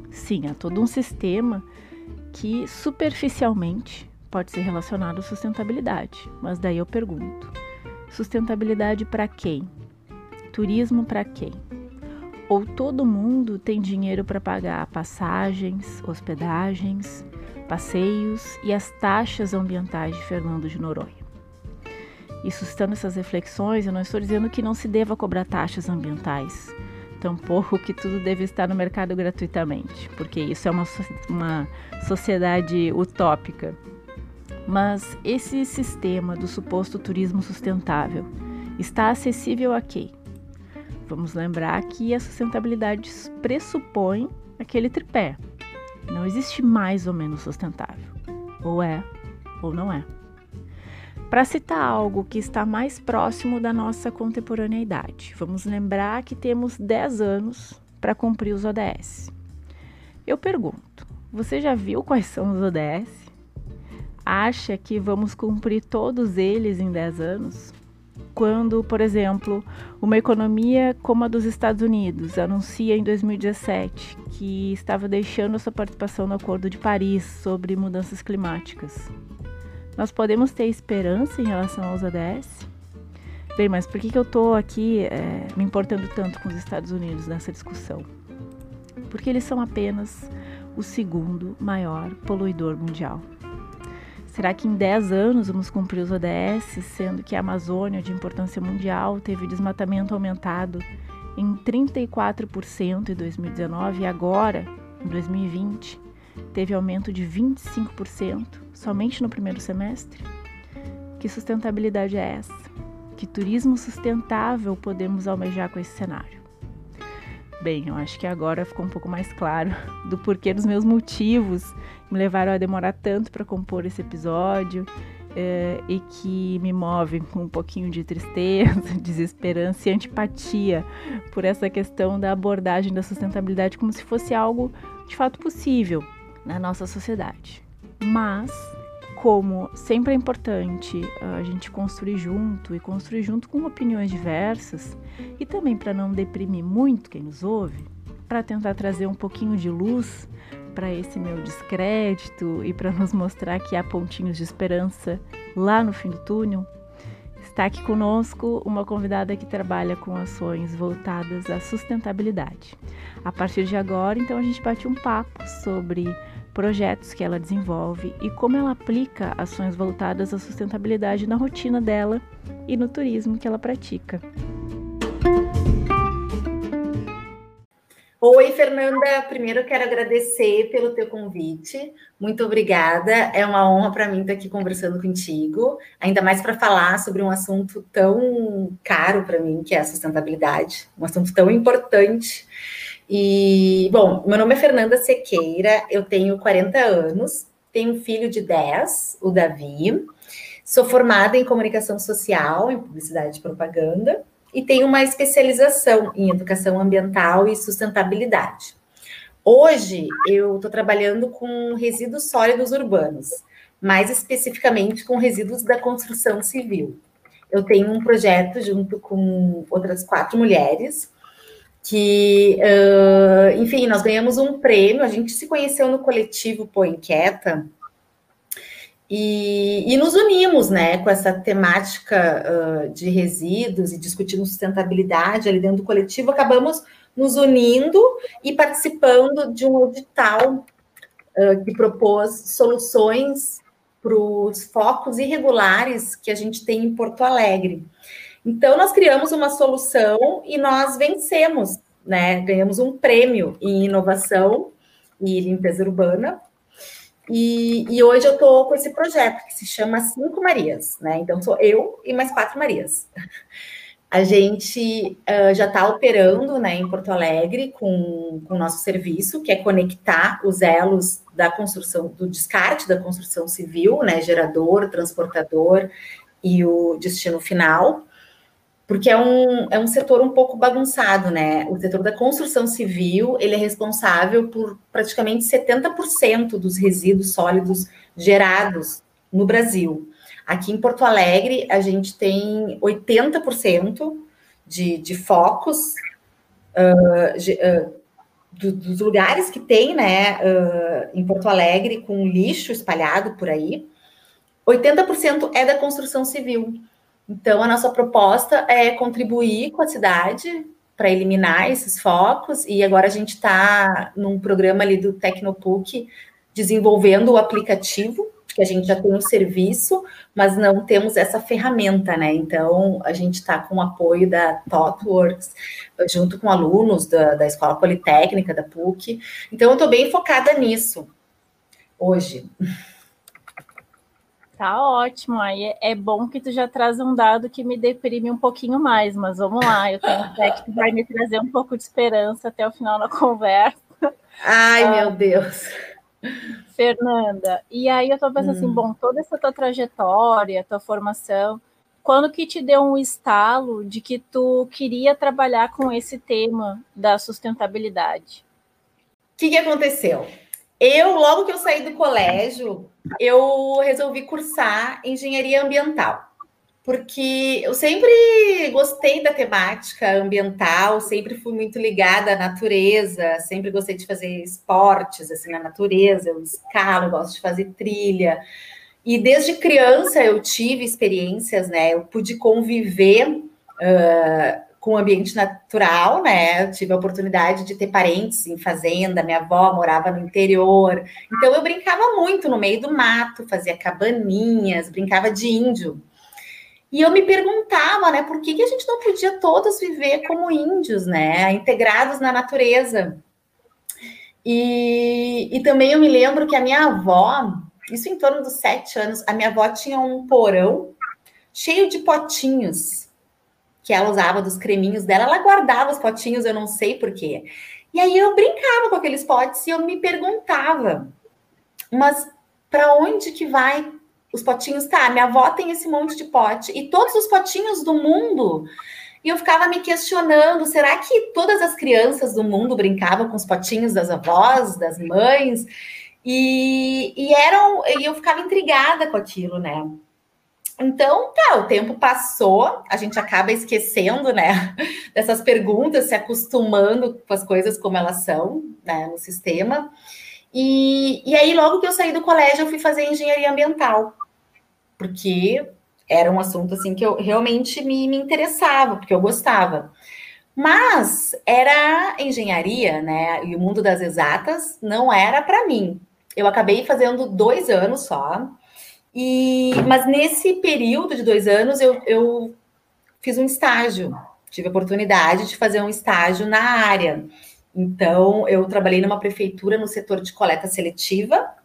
Sim, 0.09 0.47
há 0.47 0.53
todo 0.53 0.81
um 0.81 0.87
sistema 0.87 1.63
que 2.33 2.67
superficialmente 2.67 4.09
pode 4.29 4.51
ser 4.51 4.61
relacionado 4.61 5.19
à 5.19 5.21
sustentabilidade. 5.21 6.29
Mas 6.41 6.57
daí 6.57 6.77
eu 6.77 6.85
pergunto: 6.85 7.51
sustentabilidade 8.09 9.05
para 9.05 9.27
quem? 9.27 9.67
Turismo 10.51 11.05
para 11.05 11.23
quem? 11.23 11.51
Ou 12.49 12.65
todo 12.65 13.05
mundo 13.05 13.57
tem 13.57 13.79
dinheiro 13.79 14.25
para 14.25 14.41
pagar 14.41 14.85
passagens, 14.87 16.03
hospedagens, 16.05 17.25
passeios 17.69 18.59
e 18.63 18.73
as 18.73 18.91
taxas 18.99 19.53
ambientais 19.53 20.15
de 20.15 20.23
Fernando 20.23 20.67
de 20.67 20.79
Noronha? 20.79 21.20
E 22.43 22.51
suscitando 22.51 22.93
essas 22.93 23.15
reflexões, 23.15 23.85
eu 23.85 23.93
não 23.93 24.01
estou 24.01 24.19
dizendo 24.19 24.49
que 24.49 24.61
não 24.61 24.73
se 24.73 24.87
deva 24.87 25.15
cobrar 25.15 25.45
taxas 25.45 25.87
ambientais, 25.87 26.73
tampouco 27.19 27.77
que 27.77 27.93
tudo 27.93 28.19
deve 28.19 28.43
estar 28.43 28.67
no 28.67 28.75
mercado 28.75 29.15
gratuitamente, 29.15 30.09
porque 30.17 30.41
isso 30.41 30.67
é 30.67 30.71
uma, 30.71 30.85
uma 31.29 31.67
sociedade 32.07 32.91
utópica. 32.91 33.75
Mas 34.67 35.17
esse 35.23 35.65
sistema 35.65 36.35
do 36.35 36.47
suposto 36.47 36.97
turismo 36.97 37.41
sustentável 37.41 38.25
está 38.79 39.09
acessível 39.09 39.73
a 39.73 39.81
quem? 39.81 40.11
Vamos 41.07 41.33
lembrar 41.33 41.83
que 41.83 42.13
a 42.13 42.19
sustentabilidade 42.19 43.11
pressupõe 43.41 44.29
aquele 44.57 44.89
tripé. 44.89 45.37
Não 46.07 46.25
existe 46.25 46.61
mais 46.61 47.05
ou 47.05 47.13
menos 47.13 47.41
sustentável. 47.41 48.11
Ou 48.63 48.81
é, 48.81 49.03
ou 49.61 49.73
não 49.73 49.91
é. 49.91 50.03
Para 51.31 51.45
citar 51.45 51.81
algo 51.81 52.25
que 52.25 52.37
está 52.37 52.65
mais 52.65 52.99
próximo 52.99 53.57
da 53.57 53.71
nossa 53.71 54.11
contemporaneidade, 54.11 55.33
vamos 55.37 55.63
lembrar 55.63 56.23
que 56.23 56.35
temos 56.35 56.77
10 56.77 57.21
anos 57.21 57.81
para 58.01 58.13
cumprir 58.13 58.53
os 58.53 58.65
ODS. 58.65 59.31
Eu 60.27 60.37
pergunto: 60.37 61.07
você 61.31 61.61
já 61.61 61.73
viu 61.73 62.03
quais 62.03 62.25
são 62.25 62.51
os 62.51 62.61
ODS? 62.61 63.09
Acha 64.25 64.77
que 64.77 64.99
vamos 64.99 65.33
cumprir 65.33 65.85
todos 65.85 66.37
eles 66.37 66.81
em 66.81 66.91
10 66.91 67.21
anos? 67.21 67.73
Quando, 68.35 68.83
por 68.83 68.99
exemplo, 68.99 69.63
uma 70.01 70.17
economia 70.17 70.97
como 71.01 71.23
a 71.23 71.29
dos 71.29 71.45
Estados 71.45 71.81
Unidos 71.81 72.37
anuncia 72.37 72.97
em 72.97 73.03
2017 73.05 74.17
que 74.31 74.73
estava 74.73 75.07
deixando 75.07 75.57
sua 75.57 75.71
participação 75.71 76.27
no 76.27 76.33
Acordo 76.33 76.69
de 76.69 76.77
Paris 76.77 77.23
sobre 77.23 77.73
mudanças 77.77 78.21
climáticas, 78.21 79.09
nós 79.97 80.11
podemos 80.11 80.51
ter 80.51 80.65
esperança 80.65 81.41
em 81.41 81.45
relação 81.45 81.83
aos 81.83 82.03
ODS? 82.03 82.67
Bem, 83.57 83.67
mas 83.67 83.85
por 83.85 83.99
que, 83.99 84.09
que 84.09 84.17
eu 84.17 84.21
estou 84.21 84.55
aqui 84.55 84.99
é, 85.05 85.47
me 85.57 85.63
importando 85.63 86.07
tanto 86.15 86.39
com 86.39 86.47
os 86.47 86.55
Estados 86.55 86.91
Unidos 86.91 87.27
nessa 87.27 87.51
discussão? 87.51 88.03
Porque 89.09 89.29
eles 89.29 89.43
são 89.43 89.59
apenas 89.59 90.29
o 90.75 90.81
segundo 90.81 91.55
maior 91.59 92.11
poluidor 92.25 92.77
mundial. 92.77 93.21
Será 94.27 94.53
que 94.53 94.65
em 94.65 94.75
10 94.75 95.11
anos 95.11 95.47
vamos 95.49 95.69
cumprir 95.69 95.99
os 95.99 96.11
ODS, 96.11 96.85
sendo 96.95 97.21
que 97.21 97.35
a 97.35 97.41
Amazônia, 97.41 98.01
de 98.01 98.13
importância 98.13 98.61
mundial, 98.61 99.19
teve 99.19 99.45
desmatamento 99.45 100.13
aumentado 100.13 100.79
em 101.37 101.55
34% 101.57 103.09
em 103.09 103.13
2019 103.13 104.01
e 104.01 104.05
agora, 104.05 104.65
em 105.03 105.07
2020, 105.09 105.99
teve 106.53 106.73
aumento 106.73 107.11
de 107.11 107.25
25% 107.25 108.61
somente 108.81 109.21
no 109.21 109.29
primeiro 109.29 109.59
semestre? 109.59 110.23
Que 111.19 111.29
sustentabilidade 111.29 112.17
é 112.17 112.37
essa? 112.39 112.71
Que 113.15 113.27
turismo 113.27 113.77
sustentável 113.77 114.75
podemos 114.75 115.27
almejar 115.27 115.69
com 115.69 115.79
esse 115.79 115.95
cenário? 115.95 116.41
Bem, 117.61 117.87
eu 117.87 117.95
acho 117.95 118.19
que 118.19 118.25
agora 118.25 118.65
ficou 118.65 118.83
um 118.83 118.89
pouco 118.89 119.07
mais 119.07 119.31
claro 119.33 119.69
do 120.09 120.17
porquê 120.17 120.51
dos 120.51 120.65
meus 120.65 120.83
motivos 120.83 121.63
me 122.09 122.17
levaram 122.17 122.51
a 122.51 122.57
demorar 122.57 122.93
tanto 122.93 123.31
para 123.31 123.45
compor 123.45 123.85
esse 123.85 124.01
episódio 124.01 124.83
é, 125.35 125.79
e 125.87 125.99
que 125.99 126.57
me 126.59 126.73
movem 126.73 127.21
com 127.21 127.43
um 127.43 127.49
pouquinho 127.49 127.91
de 127.91 128.03
tristeza, 128.03 128.81
desesperança 128.99 129.89
e 129.89 129.93
antipatia 129.93 130.83
por 131.31 131.45
essa 131.45 131.69
questão 131.69 132.19
da 132.19 132.31
abordagem 132.31 132.91
da 132.91 133.03
sustentabilidade 133.03 133.77
como 133.77 133.93
se 133.93 134.03
fosse 134.03 134.33
algo 134.33 134.71
de 135.07 135.15
fato 135.15 135.37
possível 135.37 136.03
na 136.43 136.57
nossa 136.57 136.87
sociedade. 136.87 137.63
Mas 138.03 138.51
como 139.15 139.69
sempre 139.75 140.13
é 140.13 140.15
importante 140.15 141.01
a 141.21 141.43
gente 141.43 141.69
construir 141.69 142.17
junto 142.17 142.75
e 142.75 142.79
construir 142.79 143.21
junto 143.21 143.47
com 143.47 143.65
opiniões 143.65 144.09
diversas 144.09 144.97
e 145.39 145.45
também 145.45 145.77
para 145.77 145.93
não 145.93 146.11
deprimir 146.11 146.63
muito 146.63 147.09
quem 147.09 147.21
nos 147.21 147.43
ouve, 147.43 147.85
para 148.27 148.41
tentar 148.41 148.73
trazer 148.73 149.05
um 149.05 149.13
pouquinho 149.13 149.55
de 149.55 149.69
luz 149.69 150.27
para 150.73 150.91
esse 150.91 151.19
meu 151.19 151.41
descrédito 151.43 152.63
e 152.63 152.73
para 152.73 152.91
nos 152.91 153.13
mostrar 153.13 153.59
que 153.59 153.75
há 153.75 153.83
pontinhos 153.83 154.37
de 154.37 154.43
esperança 154.43 155.19
lá 155.55 155.83
no 155.83 155.93
fim 155.93 156.09
do 156.09 156.17
túnel, 156.19 156.65
está 157.43 157.65
aqui 157.65 157.83
conosco 157.83 158.61
uma 158.65 158.85
convidada 158.85 159.35
que 159.35 159.45
trabalha 159.45 159.95
com 159.95 160.15
ações 160.15 160.73
voltadas 160.73 161.49
à 161.49 161.59
sustentabilidade. 161.59 162.75
A 163.23 163.31
partir 163.31 163.65
de 163.65 163.75
agora, 163.75 164.17
então, 164.17 164.37
a 164.37 164.41
gente 164.41 164.61
bate 164.61 164.87
um 164.87 164.95
papo 164.95 165.45
sobre 165.63 166.05
projetos 166.53 167.13
que 167.13 167.23
ela 167.23 167.39
desenvolve 167.39 168.13
e 168.21 168.29
como 168.31 168.57
ela 168.57 168.71
aplica 168.71 169.33
ações 169.37 169.75
voltadas 169.75 170.33
à 170.33 170.39
sustentabilidade 170.39 171.27
na 171.27 171.35
rotina 171.35 171.81
dela 171.81 172.21
e 172.67 172.75
no 172.75 172.87
turismo 172.87 173.37
que 173.37 173.47
ela 173.47 173.59
pratica. 173.59 174.19
Oi, 178.23 178.51
Fernanda. 178.51 179.23
Primeiro 179.27 179.65
quero 179.65 179.83
agradecer 179.83 180.69
pelo 180.71 180.93
teu 180.93 181.07
convite. 181.07 181.91
Muito 182.19 182.45
obrigada. 182.45 183.11
É 183.11 183.43
uma 183.43 183.67
honra 183.67 183.91
para 183.91 184.07
mim 184.07 184.21
estar 184.21 184.33
aqui 184.33 184.47
conversando 184.47 185.01
contigo, 185.01 185.79
ainda 185.99 186.21
mais 186.21 186.39
para 186.39 186.53
falar 186.53 186.99
sobre 186.99 187.23
um 187.23 187.31
assunto 187.31 187.83
tão 187.91 188.77
caro 188.83 189.23
para 189.23 189.39
mim, 189.39 189.63
que 189.63 189.73
é 189.73 189.79
a 189.79 189.83
sustentabilidade, 189.83 190.87
um 190.99 191.03
assunto 191.05 191.33
tão 191.33 191.49
importante 191.49 192.47
e, 193.13 193.89
bom, 193.91 194.23
meu 194.25 194.37
nome 194.37 194.55
é 194.55 194.57
Fernanda 194.57 194.95
Sequeira, 194.95 195.83
eu 195.89 196.05
tenho 196.05 196.37
40 196.37 196.79
anos, 196.79 197.45
tenho 197.69 197.95
um 197.95 198.01
filho 198.01 198.29
de 198.29 198.39
10, 198.39 199.17
o 199.19 199.31
Davi, 199.31 200.05
sou 200.63 200.85
formada 200.85 201.35
em 201.35 201.43
comunicação 201.43 201.99
social, 201.99 202.71
em 202.71 202.79
publicidade 202.79 203.39
e 203.39 203.41
propaganda, 203.41 204.23
e 204.53 204.61
tenho 204.61 204.87
uma 204.87 205.03
especialização 205.03 206.13
em 206.15 206.29
educação 206.29 206.79
ambiental 206.79 207.49
e 207.49 207.55
sustentabilidade. 207.57 208.77
Hoje 209.43 210.07
eu 210.25 210.55
estou 210.55 210.71
trabalhando 210.71 211.27
com 211.27 211.73
resíduos 211.73 212.29
sólidos 212.29 212.71
urbanos, 212.71 213.27
mais 213.81 214.09
especificamente 214.09 215.03
com 215.03 215.17
resíduos 215.17 215.63
da 215.63 215.77
construção 215.77 216.41
civil. 216.41 216.97
Eu 217.51 217.63
tenho 217.63 217.91
um 217.91 218.01
projeto 218.01 218.61
junto 218.61 219.01
com 219.01 219.65
outras 219.69 220.01
quatro 220.01 220.37
mulheres 220.37 221.10
que, 221.83 222.57
uh, 222.59 223.61
enfim, 223.61 223.87
nós 223.87 224.01
ganhamos 224.01 224.37
um 224.37 224.59
prêmio, 224.59 225.03
a 225.03 225.07
gente 225.07 225.31
se 225.31 225.47
conheceu 225.47 225.87
no 225.87 225.99
coletivo 225.99 226.67
Pô 226.67 226.85
Inquieta, 226.85 227.65
e, 229.13 229.93
e, 229.93 229.97
nos 229.97 230.13
unimos, 230.13 230.69
né, 230.69 230.99
com 230.99 231.09
essa 231.09 231.33
temática 231.33 232.85
uh, 232.87 232.93
de 232.93 233.09
resíduos 233.09 233.91
e 233.91 233.97
discutindo 233.97 234.45
sustentabilidade 234.45 235.49
ali 235.49 235.59
dentro 235.59 235.77
do 235.77 235.83
coletivo, 235.83 236.31
acabamos 236.31 236.81
nos 237.13 237.35
unindo 237.35 238.01
e 238.41 238.53
participando 238.53 239.53
de 239.53 239.65
um 239.65 239.89
edital 239.89 240.65
uh, 241.37 241.65
que 241.65 241.73
propôs 241.73 242.55
soluções 242.55 243.59
para 244.01 244.15
os 244.15 244.63
focos 244.63 245.19
irregulares 245.19 246.15
que 246.15 246.31
a 246.31 246.35
gente 246.35 246.63
tem 246.63 246.85
em 246.85 246.95
Porto 246.95 247.21
Alegre. 247.21 247.85
Então, 248.45 248.77
nós 248.77 248.91
criamos 248.91 249.31
uma 249.31 249.49
solução 249.49 250.41
e 250.45 250.57
nós 250.57 250.97
vencemos, 250.97 251.77
né? 252.05 252.41
Ganhamos 252.41 252.79
um 252.79 252.97
prêmio 252.97 253.55
em 253.61 253.85
inovação 253.85 254.71
e 255.19 255.39
limpeza 255.39 255.83
urbana. 255.83 256.41
E, 257.29 257.85
e 257.89 258.03
hoje 258.03 258.27
eu 258.27 258.33
estou 258.33 258.65
com 258.65 258.73
esse 258.73 258.89
projeto 258.89 259.45
que 259.45 259.53
se 259.53 259.65
chama 259.65 259.99
Cinco 260.01 260.41
Marias, 260.41 260.97
né? 260.99 261.19
Então, 261.19 261.41
sou 261.41 261.57
eu 261.59 261.99
e 262.03 262.13
mais 262.13 262.31
quatro 262.31 262.57
Marias. 262.57 263.07
A 264.09 264.25
gente 264.25 265.17
uh, 265.21 265.55
já 265.55 265.67
está 265.67 265.87
operando 265.87 266.59
né, 266.59 266.75
em 266.75 266.89
Porto 266.89 267.13
Alegre 267.13 267.73
com 267.79 268.41
o 268.49 268.55
nosso 268.55 268.83
serviço, 268.83 269.41
que 269.41 269.53
é 269.53 269.55
conectar 269.55 270.41
os 270.43 270.61
elos 270.61 271.21
da 271.33 271.49
construção, 271.49 272.09
do 272.09 272.27
descarte 272.27 272.89
da 272.89 272.99
construção 272.99 273.47
civil, 273.47 273.99
né, 274.03 274.19
gerador, 274.19 274.89
transportador 274.89 275.89
e 276.43 276.65
o 276.65 276.97
destino 276.99 277.39
final 277.39 278.05
porque 278.91 279.09
é 279.09 279.15
um, 279.15 279.69
é 279.71 279.79
um 279.79 279.87
setor 279.87 280.19
um 280.19 280.31
pouco 280.31 280.57
bagunçado, 280.57 281.31
né? 281.31 281.65
O 281.69 281.79
setor 281.79 282.03
da 282.03 282.11
construção 282.11 282.67
civil, 282.67 283.37
ele 283.39 283.55
é 283.55 283.57
responsável 283.57 284.49
por 284.49 284.77
praticamente 284.91 285.45
70% 285.45 286.59
dos 286.59 286.75
resíduos 286.75 287.33
sólidos 287.33 287.87
gerados 288.17 289.01
no 289.31 289.45
Brasil. 289.45 290.09
Aqui 290.45 290.73
em 290.73 290.77
Porto 290.77 291.05
Alegre, 291.05 291.65
a 291.71 291.79
gente 291.79 292.17
tem 292.17 292.77
80% 292.81 294.17
de, 294.67 294.97
de 294.97 295.15
focos 295.15 295.93
uh, 296.75 297.39
de, 297.39 297.53
uh, 297.53 297.93
do, 298.51 298.73
dos 298.73 298.99
lugares 298.99 299.49
que 299.49 299.61
tem, 299.61 299.95
né, 299.95 300.33
uh, 300.33 301.17
em 301.17 301.25
Porto 301.25 301.47
Alegre, 301.47 302.01
com 302.01 302.27
lixo 302.27 302.73
espalhado 302.73 303.37
por 303.37 303.47
aí. 303.47 303.87
80% 304.67 305.51
é 305.55 305.65
da 305.65 305.75
construção 305.75 306.25
civil. 306.25 306.77
Então, 307.31 307.63
a 307.63 307.67
nossa 307.67 307.89
proposta 307.89 308.65
é 308.67 308.91
contribuir 308.91 309.71
com 309.71 309.81
a 309.81 309.87
cidade 309.87 310.67
para 310.97 311.09
eliminar 311.09 311.71
esses 311.71 311.97
focos, 311.97 312.65
e 312.65 312.83
agora 312.83 313.07
a 313.07 313.09
gente 313.09 313.35
está 313.35 314.11
num 314.17 314.37
programa 314.37 314.83
ali 314.83 314.97
do 314.97 315.13
Tecnopuc 315.13 316.09
desenvolvendo 316.53 317.31
o 317.31 317.37
aplicativo, 317.37 318.27
que 318.53 318.61
a 318.61 318.65
gente 318.65 318.85
já 318.85 319.01
tem 319.01 319.13
o 319.13 319.21
serviço, 319.21 320.03
mas 320.35 320.57
não 320.57 320.85
temos 320.85 321.15
essa 321.15 321.39
ferramenta, 321.39 322.17
né? 322.17 322.33
Então, 322.33 322.99
a 323.05 323.13
gente 323.13 323.35
está 323.35 323.59
com 323.59 323.77
o 323.77 323.81
apoio 323.81 324.29
da 324.29 324.55
ThoughtWorks, 324.69 325.55
junto 326.09 326.37
com 326.37 326.49
alunos 326.49 327.05
da, 327.05 327.35
da 327.35 327.47
Escola 327.47 327.75
Politécnica, 327.75 328.53
da 328.53 328.63
PUC. 328.63 329.21
Então, 329.53 329.69
eu 329.69 329.75
estou 329.75 329.89
bem 329.89 330.11
focada 330.11 330.53
nisso 330.55 331.07
hoje. 331.97 332.45
Tá 334.61 334.79
ótimo. 334.79 335.41
Aí 335.41 335.73
é 335.81 335.95
bom 335.95 336.27
que 336.27 336.39
tu 336.39 336.51
já 336.51 336.67
traz 336.67 336.99
um 336.99 337.15
dado 337.15 337.49
que 337.49 337.63
me 337.63 337.75
deprime 337.75 338.29
um 338.29 338.37
pouquinho 338.37 338.77
mais, 338.77 339.15
mas 339.15 339.39
vamos 339.39 339.65
lá. 339.65 339.91
Eu 339.91 339.99
tenho 339.99 340.35
fé 340.35 340.51
que 340.51 340.65
tu 340.65 340.71
vai 340.71 340.91
me 340.91 341.03
trazer 341.03 341.39
um 341.39 341.51
pouco 341.51 341.75
de 341.75 341.81
esperança 341.81 342.49
até 342.49 342.67
o 342.67 342.71
final 342.71 342.99
da 342.99 343.09
conversa. 343.09 343.75
Ai, 344.43 344.83
ah, 344.83 344.91
meu 344.91 345.11
Deus. 345.13 345.67
Fernanda, 346.75 347.63
e 347.71 347.89
aí 347.89 348.11
eu 348.11 348.19
tô 348.19 348.31
pensando 348.31 348.51
assim, 348.51 348.59
hum. 348.59 348.65
assim, 348.65 348.71
bom, 348.71 348.93
toda 348.93 349.19
essa 349.19 349.35
tua 349.35 349.51
trajetória, 349.51 350.63
tua 350.63 350.79
formação, 350.79 351.59
quando 352.03 352.31
que 352.31 352.45
te 352.45 352.61
deu 352.61 352.83
um 352.83 352.99
estalo 352.99 353.83
de 353.83 353.99
que 353.99 354.19
tu 354.19 354.69
queria 354.71 355.15
trabalhar 355.15 355.71
com 355.71 355.91
esse 355.91 356.19
tema 356.19 356.79
da 356.95 357.17
sustentabilidade? 357.17 358.45
O 359.33 359.37
que, 359.37 359.49
que 359.49 359.57
aconteceu? 359.57 360.27
Eu, 360.79 361.15
logo 361.15 361.45
que 361.45 361.51
eu 361.51 361.57
saí 361.57 361.81
do 361.83 361.97
colégio, 361.97 362.90
eu 363.19 363.79
resolvi 363.79 364.23
cursar 364.23 365.01
engenharia 365.03 365.63
ambiental 365.63 366.31
porque 366.83 367.61
eu 367.63 367.73
sempre 367.75 368.09
gostei 368.71 369.21
da 369.21 369.31
temática 369.31 370.13
ambiental, 370.13 370.99
sempre 370.99 371.35
fui 371.35 371.53
muito 371.53 371.77
ligada 371.77 372.33
à 372.33 372.35
natureza, 372.35 373.39
sempre 373.39 373.69
gostei 373.69 373.95
de 373.95 374.07
fazer 374.07 374.43
esportes 374.43 375.29
assim 375.29 375.51
na 375.51 375.59
natureza, 375.59 376.29
eu 376.29 376.41
escalo, 376.41 377.11
gosto 377.11 377.35
de 377.35 377.41
fazer 377.41 377.65
trilha. 377.77 378.39
E 379.05 379.19
desde 379.19 379.53
criança 379.53 380.23
eu 380.23 380.41
tive 380.41 380.83
experiências, 380.83 381.69
né? 381.69 381.93
Eu 381.93 382.01
pude 382.01 382.37
conviver 382.37 383.27
uh, 383.27 384.61
com 384.81 384.93
o 384.93 384.97
ambiente 384.97 385.35
natural, 385.35 386.23
né? 386.23 386.63
Eu 386.63 386.71
tive 386.71 386.91
a 386.91 386.95
oportunidade 386.95 387.65
de 387.65 387.75
ter 387.75 387.85
parentes 387.85 388.47
em 388.47 388.57
fazenda, 388.57 389.21
minha 389.21 389.37
avó 389.37 389.75
morava 389.75 390.09
no 390.09 390.19
interior. 390.19 391.05
Então 391.31 391.53
eu 391.53 391.61
brincava 391.61 392.15
muito 392.15 392.49
no 392.49 392.57
meio 392.57 392.81
do 392.81 392.91
mato, 392.91 393.47
fazia 393.47 393.77
cabaninhas, 393.77 394.89
brincava 394.89 395.29
de 395.29 395.47
índio. 395.47 396.01
E 396.91 396.99
eu 396.99 397.11
me 397.11 397.21
perguntava, 397.21 398.11
né, 398.11 398.23
por 398.23 398.41
que, 398.41 398.55
que 398.55 398.63
a 398.63 398.67
gente 398.67 398.87
não 398.87 398.99
podia 398.99 399.39
todos 399.39 399.79
viver 399.79 400.23
como 400.27 400.51
índios, 400.51 401.05
né, 401.05 401.53
integrados 401.53 402.19
na 402.19 402.31
natureza. 402.31 403.23
E, 404.43 405.47
e 405.55 405.61
também 405.61 405.91
eu 405.91 405.99
me 405.99 406.09
lembro 406.09 406.47
que 406.47 406.55
a 406.55 406.59
minha 406.59 406.87
avó, 406.87 407.53
isso 407.91 408.09
em 408.09 408.17
torno 408.17 408.41
dos 408.41 408.53
sete 408.53 408.97
anos, 408.97 409.23
a 409.27 409.33
minha 409.33 409.49
avó 409.49 409.69
tinha 409.69 409.99
um 409.99 410.25
porão 410.25 410.89
cheio 411.53 411.87
de 411.87 411.99
potinhos 411.99 413.00
que 413.91 413.95
ela 413.95 414.09
usava 414.09 414.41
dos 414.41 414.57
creminhos 414.57 415.03
dela. 415.03 415.25
Ela 415.25 415.39
guardava 415.39 415.91
os 415.91 415.99
potinhos, 415.99 416.45
eu 416.45 416.53
não 416.53 416.65
sei 416.65 416.97
porquê. 416.97 417.43
E 417.93 417.99
aí 417.99 418.17
eu 418.17 418.33
brincava 418.33 418.89
com 418.89 418.95
aqueles 418.95 419.21
potes 419.21 419.67
e 419.67 419.69
eu 419.69 419.85
me 419.85 419.97
perguntava, 419.97 421.11
mas 421.91 422.25
para 422.69 422.95
onde 422.95 423.33
que 423.33 423.47
vai 423.47 423.91
os 424.31 424.41
potinhos, 424.41 424.87
tá, 424.87 425.09
minha 425.09 425.25
avó 425.25 425.49
tem 425.49 425.71
esse 425.71 425.89
monte 425.89 426.15
de 426.15 426.23
pote, 426.23 426.71
e 426.71 426.89
todos 426.89 427.13
os 427.15 427.27
potinhos 427.27 427.83
do 427.83 427.93
mundo. 427.93 428.63
E 429.25 429.27
eu 429.27 429.37
ficava 429.37 429.67
me 429.67 429.81
questionando: 429.81 430.65
será 430.65 430.95
que 430.99 431.33
todas 431.33 431.61
as 431.61 431.75
crianças 431.75 432.33
do 432.33 432.45
mundo 432.45 432.77
brincavam 432.77 433.27
com 433.27 433.35
os 433.35 433.45
potinhos 433.45 433.91
das 433.91 434.09
avós, 434.09 434.77
das 434.77 434.97
mães? 434.97 435.65
E, 436.23 437.13
e 437.17 437.33
eram, 437.33 437.83
e 437.85 438.05
eu 438.05 438.15
ficava 438.15 438.39
intrigada 438.39 439.07
com 439.07 439.17
aquilo, 439.17 439.59
né? 439.59 439.85
Então, 440.81 441.31
tá, 441.33 441.57
o 441.59 441.67
tempo 441.67 441.93
passou, 441.95 442.83
a 442.89 442.97
gente 442.97 443.17
acaba 443.19 443.51
esquecendo, 443.51 444.33
né, 444.33 444.75
dessas 445.15 445.41
perguntas, 445.41 446.05
se 446.05 446.15
acostumando 446.15 447.21
com 447.27 447.33
as 447.33 447.43
coisas 447.43 447.77
como 447.77 447.97
elas 447.97 448.23
são, 448.23 448.63
né, 448.83 449.07
no 449.07 449.17
sistema. 449.17 449.91
E, 450.53 451.23
e 451.29 451.35
aí, 451.35 451.53
logo 451.53 451.79
que 451.79 451.87
eu 451.87 451.93
saí 451.93 452.11
do 452.11 452.21
colégio, 452.21 452.61
eu 452.61 452.67
fui 452.67 452.79
fazer 452.79 453.05
engenharia 453.05 453.51
ambiental 453.51 454.15
porque 455.01 455.67
era 456.07 456.29
um 456.29 456.39
assunto 456.39 456.75
assim 456.75 456.93
que 456.93 457.03
eu 457.03 457.15
realmente 457.15 457.83
me, 457.83 458.07
me 458.07 458.17
interessava, 458.17 458.97
porque 458.97 459.13
eu 459.13 459.19
gostava. 459.19 459.91
Mas 460.55 461.35
era 461.43 462.15
engenharia, 462.19 463.01
né? 463.01 463.43
E 463.45 463.55
o 463.55 463.59
mundo 463.59 463.81
das 463.81 463.99
exatas 463.99 464.77
não 464.79 465.11
era 465.11 465.41
para 465.41 465.65
mim. 465.65 465.99
Eu 466.35 466.45
acabei 466.45 466.85
fazendo 466.85 467.27
dois 467.27 467.67
anos 467.67 468.01
só. 468.01 468.47
E, 469.13 469.73
mas 469.87 470.07
nesse 470.07 470.53
período 470.55 471.15
de 471.15 471.23
dois 471.23 471.47
anos 471.47 471.81
eu, 471.81 472.01
eu 472.05 472.55
fiz 473.21 473.37
um 473.37 473.45
estágio, 473.45 474.15
tive 474.49 474.67
a 474.67 474.71
oportunidade 474.71 475.47
de 475.47 475.57
fazer 475.57 475.81
um 475.81 475.89
estágio 475.89 476.47
na 476.47 476.61
área. 476.61 477.25
Então, 477.75 478.47
eu 478.47 478.65
trabalhei 478.65 479.01
numa 479.01 479.19
prefeitura 479.19 479.77
no 479.77 479.87
setor 479.87 480.21
de 480.21 480.33
coleta 480.33 480.67
seletiva 480.67 481.55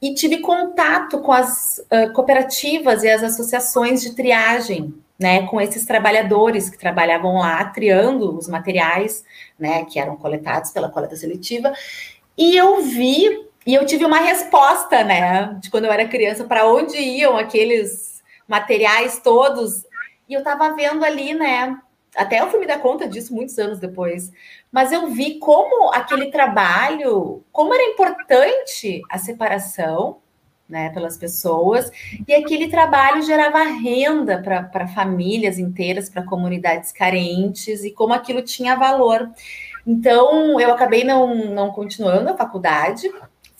e 0.00 0.14
tive 0.14 0.40
contato 0.40 1.20
com 1.20 1.32
as 1.32 1.78
uh, 1.78 2.12
cooperativas 2.12 3.02
e 3.02 3.08
as 3.08 3.22
associações 3.22 4.02
de 4.02 4.14
triagem, 4.14 4.94
né, 5.18 5.46
com 5.46 5.60
esses 5.60 5.86
trabalhadores 5.86 6.68
que 6.68 6.76
trabalhavam 6.76 7.38
lá 7.38 7.64
triando 7.66 8.36
os 8.36 8.48
materiais, 8.48 9.24
né, 9.58 9.84
que 9.84 10.00
eram 10.00 10.16
coletados 10.16 10.72
pela 10.72 10.90
coleta 10.90 11.14
seletiva, 11.14 11.72
e 12.36 12.56
eu 12.56 12.82
vi 12.82 13.46
e 13.66 13.74
eu 13.74 13.86
tive 13.86 14.04
uma 14.04 14.18
resposta, 14.18 15.04
né, 15.04 15.56
de 15.60 15.70
quando 15.70 15.84
eu 15.84 15.92
era 15.92 16.08
criança, 16.08 16.44
para 16.44 16.66
onde 16.66 16.96
iam 16.96 17.36
aqueles 17.36 18.22
materiais 18.46 19.20
todos, 19.22 19.84
e 20.28 20.34
eu 20.34 20.40
estava 20.40 20.74
vendo 20.74 21.04
ali, 21.04 21.34
né, 21.34 21.76
até 22.16 22.40
eu 22.40 22.50
fui 22.50 22.60
me 22.60 22.66
dar 22.66 22.80
conta 22.80 23.08
disso 23.08 23.34
muitos 23.34 23.58
anos 23.58 23.78
depois, 23.78 24.30
mas 24.70 24.92
eu 24.92 25.08
vi 25.08 25.38
como 25.38 25.92
aquele 25.92 26.30
trabalho, 26.30 27.42
como 27.50 27.72
era 27.72 27.84
importante 27.84 29.00
a 29.08 29.18
separação, 29.18 30.18
né, 30.68 30.88
pelas 30.90 31.18
pessoas, 31.18 31.90
e 32.26 32.34
aquele 32.34 32.68
trabalho 32.68 33.22
gerava 33.22 33.62
renda 33.62 34.42
para 34.42 34.88
famílias 34.88 35.58
inteiras, 35.58 36.08
para 36.08 36.22
comunidades 36.22 36.90
carentes, 36.90 37.84
e 37.84 37.90
como 37.90 38.14
aquilo 38.14 38.40
tinha 38.40 38.74
valor. 38.74 39.30
Então, 39.86 40.58
eu 40.58 40.72
acabei 40.72 41.04
não, 41.04 41.34
não 41.34 41.70
continuando 41.72 42.30
a 42.30 42.36
faculdade, 42.36 43.12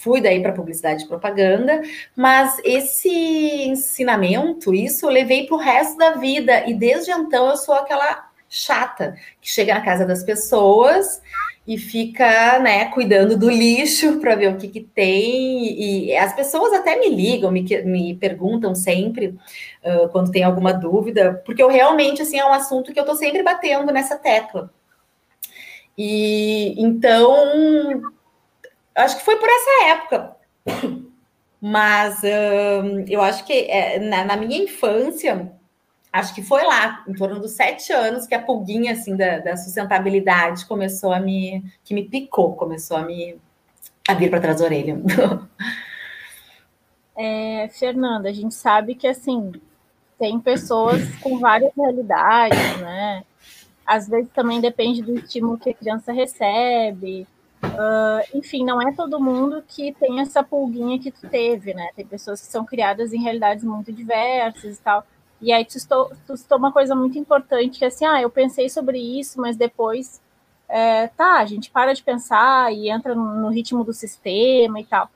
fui 0.03 0.21
daí 0.21 0.43
para 0.43 0.53
publicidade 0.53 1.05
e 1.05 1.09
propaganda, 1.09 1.81
mas 2.17 2.61
esse 2.65 3.09
ensinamento, 3.09 4.75
isso 4.75 5.07
eu 5.07 5.11
levei 5.11 5.47
para 5.47 5.55
o 5.55 5.61
resto 5.61 5.97
da 5.97 6.15
vida, 6.15 6.69
e 6.69 6.75
desde 6.75 7.13
então 7.13 7.49
eu 7.49 7.57
sou 7.57 7.75
aquela 7.75 8.29
chata, 8.49 9.17
que 9.41 9.49
chega 9.49 9.75
na 9.75 9.81
casa 9.81 10.05
das 10.05 10.25
pessoas 10.25 11.23
e 11.65 11.79
fica, 11.79 12.59
né, 12.59 12.87
cuidando 12.87 13.39
do 13.39 13.49
lixo 13.49 14.19
para 14.21 14.35
ver 14.35 14.53
o 14.53 14.57
que, 14.57 14.67
que 14.67 14.81
tem. 14.81 16.09
E 16.09 16.17
as 16.17 16.35
pessoas 16.35 16.73
até 16.73 16.99
me 16.99 17.09
ligam, 17.09 17.53
me, 17.53 17.63
me 17.85 18.15
perguntam 18.17 18.75
sempre 18.75 19.29
uh, 19.85 20.09
quando 20.11 20.33
tem 20.33 20.43
alguma 20.43 20.73
dúvida, 20.75 21.41
porque 21.47 21.63
eu 21.63 21.69
realmente, 21.69 22.21
assim, 22.21 22.39
é 22.39 22.45
um 22.45 22.53
assunto 22.53 22.93
que 22.93 22.99
eu 22.99 23.05
estou 23.05 23.17
sempre 23.17 23.43
batendo 23.45 23.93
nessa 23.93 24.17
tecla. 24.17 24.69
E 25.97 26.75
então, 26.77 28.03
acho 28.95 29.17
que 29.19 29.25
foi 29.25 29.37
por 29.37 29.49
essa 29.49 29.85
época. 29.91 30.37
Mas 31.61 32.23
uh, 32.23 33.05
eu 33.09 33.23
acho 33.23 33.45
que 33.45 33.53
é, 33.53 33.99
na, 33.99 34.25
na 34.25 34.37
minha 34.37 34.59
infância, 34.59 35.53
acho 36.13 36.35
que 36.35 36.43
foi 36.43 36.65
lá, 36.65 37.05
em 37.07 37.13
torno 37.13 37.39
dos 37.39 37.53
sete 37.53 37.93
anos, 37.93 38.27
que 38.27 38.35
a 38.35 38.43
pulguinha 38.43 38.93
assim 38.93 39.17
da, 39.17 39.39
da 39.39 39.57
sustentabilidade 39.57 40.67
começou 40.67 41.13
a 41.13 41.21
me 41.21 41.65
que 41.85 41.95
me 41.95 42.09
picou, 42.09 42.55
começou 42.55 42.97
a 42.97 43.03
me 43.03 43.41
a 44.09 44.15
vir 44.15 44.29
para 44.29 44.41
trás 44.41 44.59
da 44.59 44.65
orelha. 44.65 45.01
É, 47.15 47.69
Fernanda, 47.69 48.31
a 48.31 48.33
gente 48.33 48.55
sabe 48.55 48.95
que 48.95 49.07
assim 49.07 49.53
tem 50.19 50.41
pessoas 50.41 51.15
com 51.17 51.39
várias 51.39 51.71
realidades, 51.77 52.81
né? 52.81 53.23
Às 53.85 54.09
vezes 54.09 54.31
também 54.33 54.61
depende 54.61 55.03
do 55.03 55.17
estímulo 55.17 55.59
que 55.59 55.71
a 55.71 55.75
criança 55.75 56.11
recebe. 56.11 57.27
Uh, 57.65 58.37
enfim, 58.37 58.65
não 58.65 58.83
é 58.83 58.93
todo 58.93 59.21
mundo 59.21 59.63
que 59.67 59.93
tem 59.95 60.21
essa 60.21 60.43
pulguinha 60.43 60.99
que 60.99 61.11
tu 61.11 61.29
teve, 61.29 61.73
né? 61.73 61.91
Tem 61.95 62.05
pessoas 62.05 62.41
que 62.41 62.47
são 62.47 62.65
criadas 62.65 63.13
em 63.13 63.23
realidades 63.23 63.65
muito 63.65 63.93
diversas 63.93 64.79
e 64.79 64.83
tal. 64.83 65.07
E 65.41 65.53
aí 65.53 65.65
tu 65.65 65.79
citou, 65.79 66.13
uma 66.53 66.73
coisa 66.73 66.95
muito 66.95 67.19
importante, 67.19 67.79
que 67.79 67.85
é 67.85 67.89
assim, 67.89 68.05
ah, 68.05 68.21
eu 68.21 68.31
pensei 68.31 68.69
sobre 68.69 68.99
isso, 68.99 69.41
mas 69.41 69.57
depois, 69.57 70.21
é, 70.69 71.09
tá, 71.09 71.39
a 71.39 71.45
gente 71.45 71.71
para 71.71 71.93
de 71.93 72.03
pensar 72.03 72.73
e 72.73 72.89
entra 72.89 73.15
no, 73.15 73.41
no 73.41 73.49
ritmo 73.49 73.85
do 73.85 73.93
sistema 73.93 74.81
e 74.81 74.85
tal. 74.85 75.11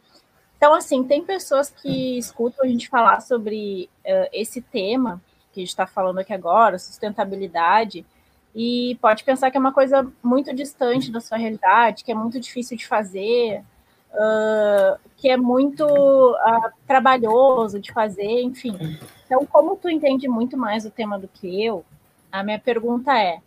Então, 0.57 0.75
assim, 0.75 1.05
tem 1.05 1.23
pessoas 1.23 1.71
que 1.71 2.19
escutam 2.19 2.65
a 2.65 2.69
gente 2.69 2.89
falar 2.89 3.21
sobre 3.21 3.91
uh, 4.05 4.29
esse 4.33 4.61
tema 4.63 5.21
que 5.53 5.61
a 5.61 5.63
gente 5.63 5.69
está 5.69 5.87
falando 5.87 6.19
aqui 6.19 6.33
agora, 6.33 6.79
sustentabilidade, 6.79 8.05
e 8.59 8.97
pode 9.03 9.23
pensar 9.23 9.51
que 9.51 9.59
é 9.59 9.61
uma 9.61 9.73
coisa 9.73 10.11
muito 10.23 10.55
distante 10.55 11.13
da 11.13 11.21
sua 11.21 11.37
realidade, 11.37 12.03
que 12.03 12.11
é 12.11 12.15
muito 12.15 12.41
difícil 12.41 12.75
de 12.75 12.87
fazer, 12.87 13.63
uh, 14.13 14.99
que 15.15 15.29
é 15.29 15.37
muito 15.37 15.85
uh, 15.85 16.71
trabalhoso 16.87 17.79
de 17.79 17.93
fazer, 17.93 18.41
enfim. 18.41 18.99
Então, 19.27 19.45
como 19.45 19.77
tu 19.77 19.91
entende 19.91 20.27
muito 20.27 20.57
mais 20.57 20.87
o 20.87 20.91
tema 20.91 21.19
do 21.19 21.29
que 21.29 21.63
eu, 21.63 21.85
a 22.33 22.43
minha 22.43 22.59
pergunta 22.59 23.13
é: 23.13 23.41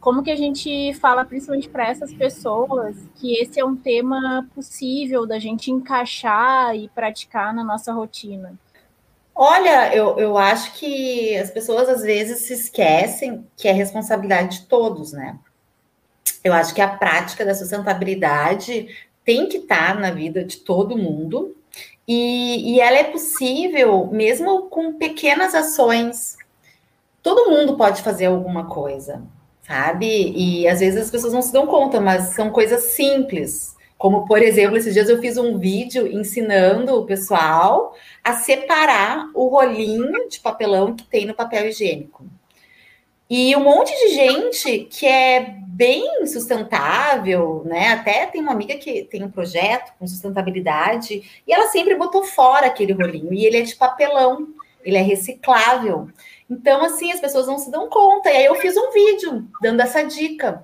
como 0.00 0.20
que 0.20 0.32
a 0.32 0.36
gente 0.36 0.92
fala, 0.94 1.24
principalmente 1.24 1.68
para 1.68 1.86
essas 1.86 2.12
pessoas, 2.12 2.96
que 3.14 3.34
esse 3.34 3.60
é 3.60 3.64
um 3.64 3.76
tema 3.76 4.48
possível 4.52 5.24
da 5.24 5.38
gente 5.38 5.70
encaixar 5.70 6.74
e 6.74 6.88
praticar 6.88 7.54
na 7.54 7.62
nossa 7.62 7.92
rotina? 7.92 8.58
Olha, 9.38 9.94
eu, 9.94 10.18
eu 10.18 10.38
acho 10.38 10.72
que 10.72 11.36
as 11.36 11.50
pessoas 11.50 11.88
às 11.90 12.02
vezes 12.02 12.46
se 12.46 12.54
esquecem 12.54 13.46
que 13.54 13.68
é 13.68 13.72
responsabilidade 13.72 14.60
de 14.60 14.66
todos, 14.66 15.12
né? 15.12 15.38
Eu 16.42 16.54
acho 16.54 16.74
que 16.74 16.80
a 16.80 16.88
prática 16.96 17.44
da 17.44 17.54
sustentabilidade 17.54 18.88
tem 19.24 19.46
que 19.48 19.58
estar 19.58 19.98
na 19.98 20.10
vida 20.10 20.42
de 20.42 20.58
todo 20.58 20.96
mundo 20.96 21.54
e, 22.08 22.76
e 22.76 22.80
ela 22.80 22.96
é 22.96 23.04
possível 23.04 24.06
mesmo 24.06 24.70
com 24.70 24.94
pequenas 24.94 25.54
ações. 25.54 26.38
todo 27.22 27.50
mundo 27.50 27.76
pode 27.76 28.02
fazer 28.02 28.26
alguma 28.26 28.66
coisa, 28.66 29.22
sabe? 29.62 30.32
E 30.36 30.68
às 30.68 30.80
vezes 30.80 31.02
as 31.02 31.10
pessoas 31.10 31.34
não 31.34 31.42
se 31.42 31.52
dão 31.52 31.66
conta, 31.66 32.00
mas 32.00 32.34
são 32.34 32.50
coisas 32.50 32.84
simples. 32.92 33.75
Como, 33.98 34.26
por 34.26 34.42
exemplo, 34.42 34.76
esses 34.76 34.92
dias 34.92 35.08
eu 35.08 35.20
fiz 35.20 35.38
um 35.38 35.58
vídeo 35.58 36.06
ensinando 36.06 36.94
o 36.94 37.06
pessoal 37.06 37.94
a 38.22 38.34
separar 38.34 39.30
o 39.34 39.48
rolinho 39.48 40.28
de 40.28 40.38
papelão 40.40 40.94
que 40.94 41.04
tem 41.04 41.24
no 41.24 41.34
papel 41.34 41.68
higiênico. 41.68 42.26
E 43.28 43.56
um 43.56 43.64
monte 43.64 43.90
de 43.92 44.14
gente 44.14 44.80
que 44.90 45.06
é 45.06 45.56
bem 45.66 46.26
sustentável, 46.26 47.62
né? 47.64 47.88
Até 47.88 48.26
tem 48.26 48.40
uma 48.40 48.52
amiga 48.52 48.76
que 48.76 49.02
tem 49.04 49.24
um 49.24 49.30
projeto 49.30 49.92
com 49.98 50.06
sustentabilidade 50.06 51.42
e 51.46 51.52
ela 51.52 51.66
sempre 51.68 51.96
botou 51.96 52.22
fora 52.22 52.66
aquele 52.66 52.92
rolinho 52.92 53.32
e 53.34 53.44
ele 53.44 53.58
é 53.58 53.62
de 53.62 53.74
papelão, 53.74 54.48
ele 54.84 54.96
é 54.96 55.02
reciclável. 55.02 56.08
Então, 56.48 56.84
assim, 56.84 57.10
as 57.10 57.18
pessoas 57.18 57.48
não 57.48 57.58
se 57.58 57.70
dão 57.70 57.88
conta. 57.88 58.30
E 58.30 58.36
aí 58.36 58.44
eu 58.44 58.54
fiz 58.56 58.76
um 58.76 58.92
vídeo 58.92 59.48
dando 59.60 59.80
essa 59.80 60.04
dica. 60.04 60.62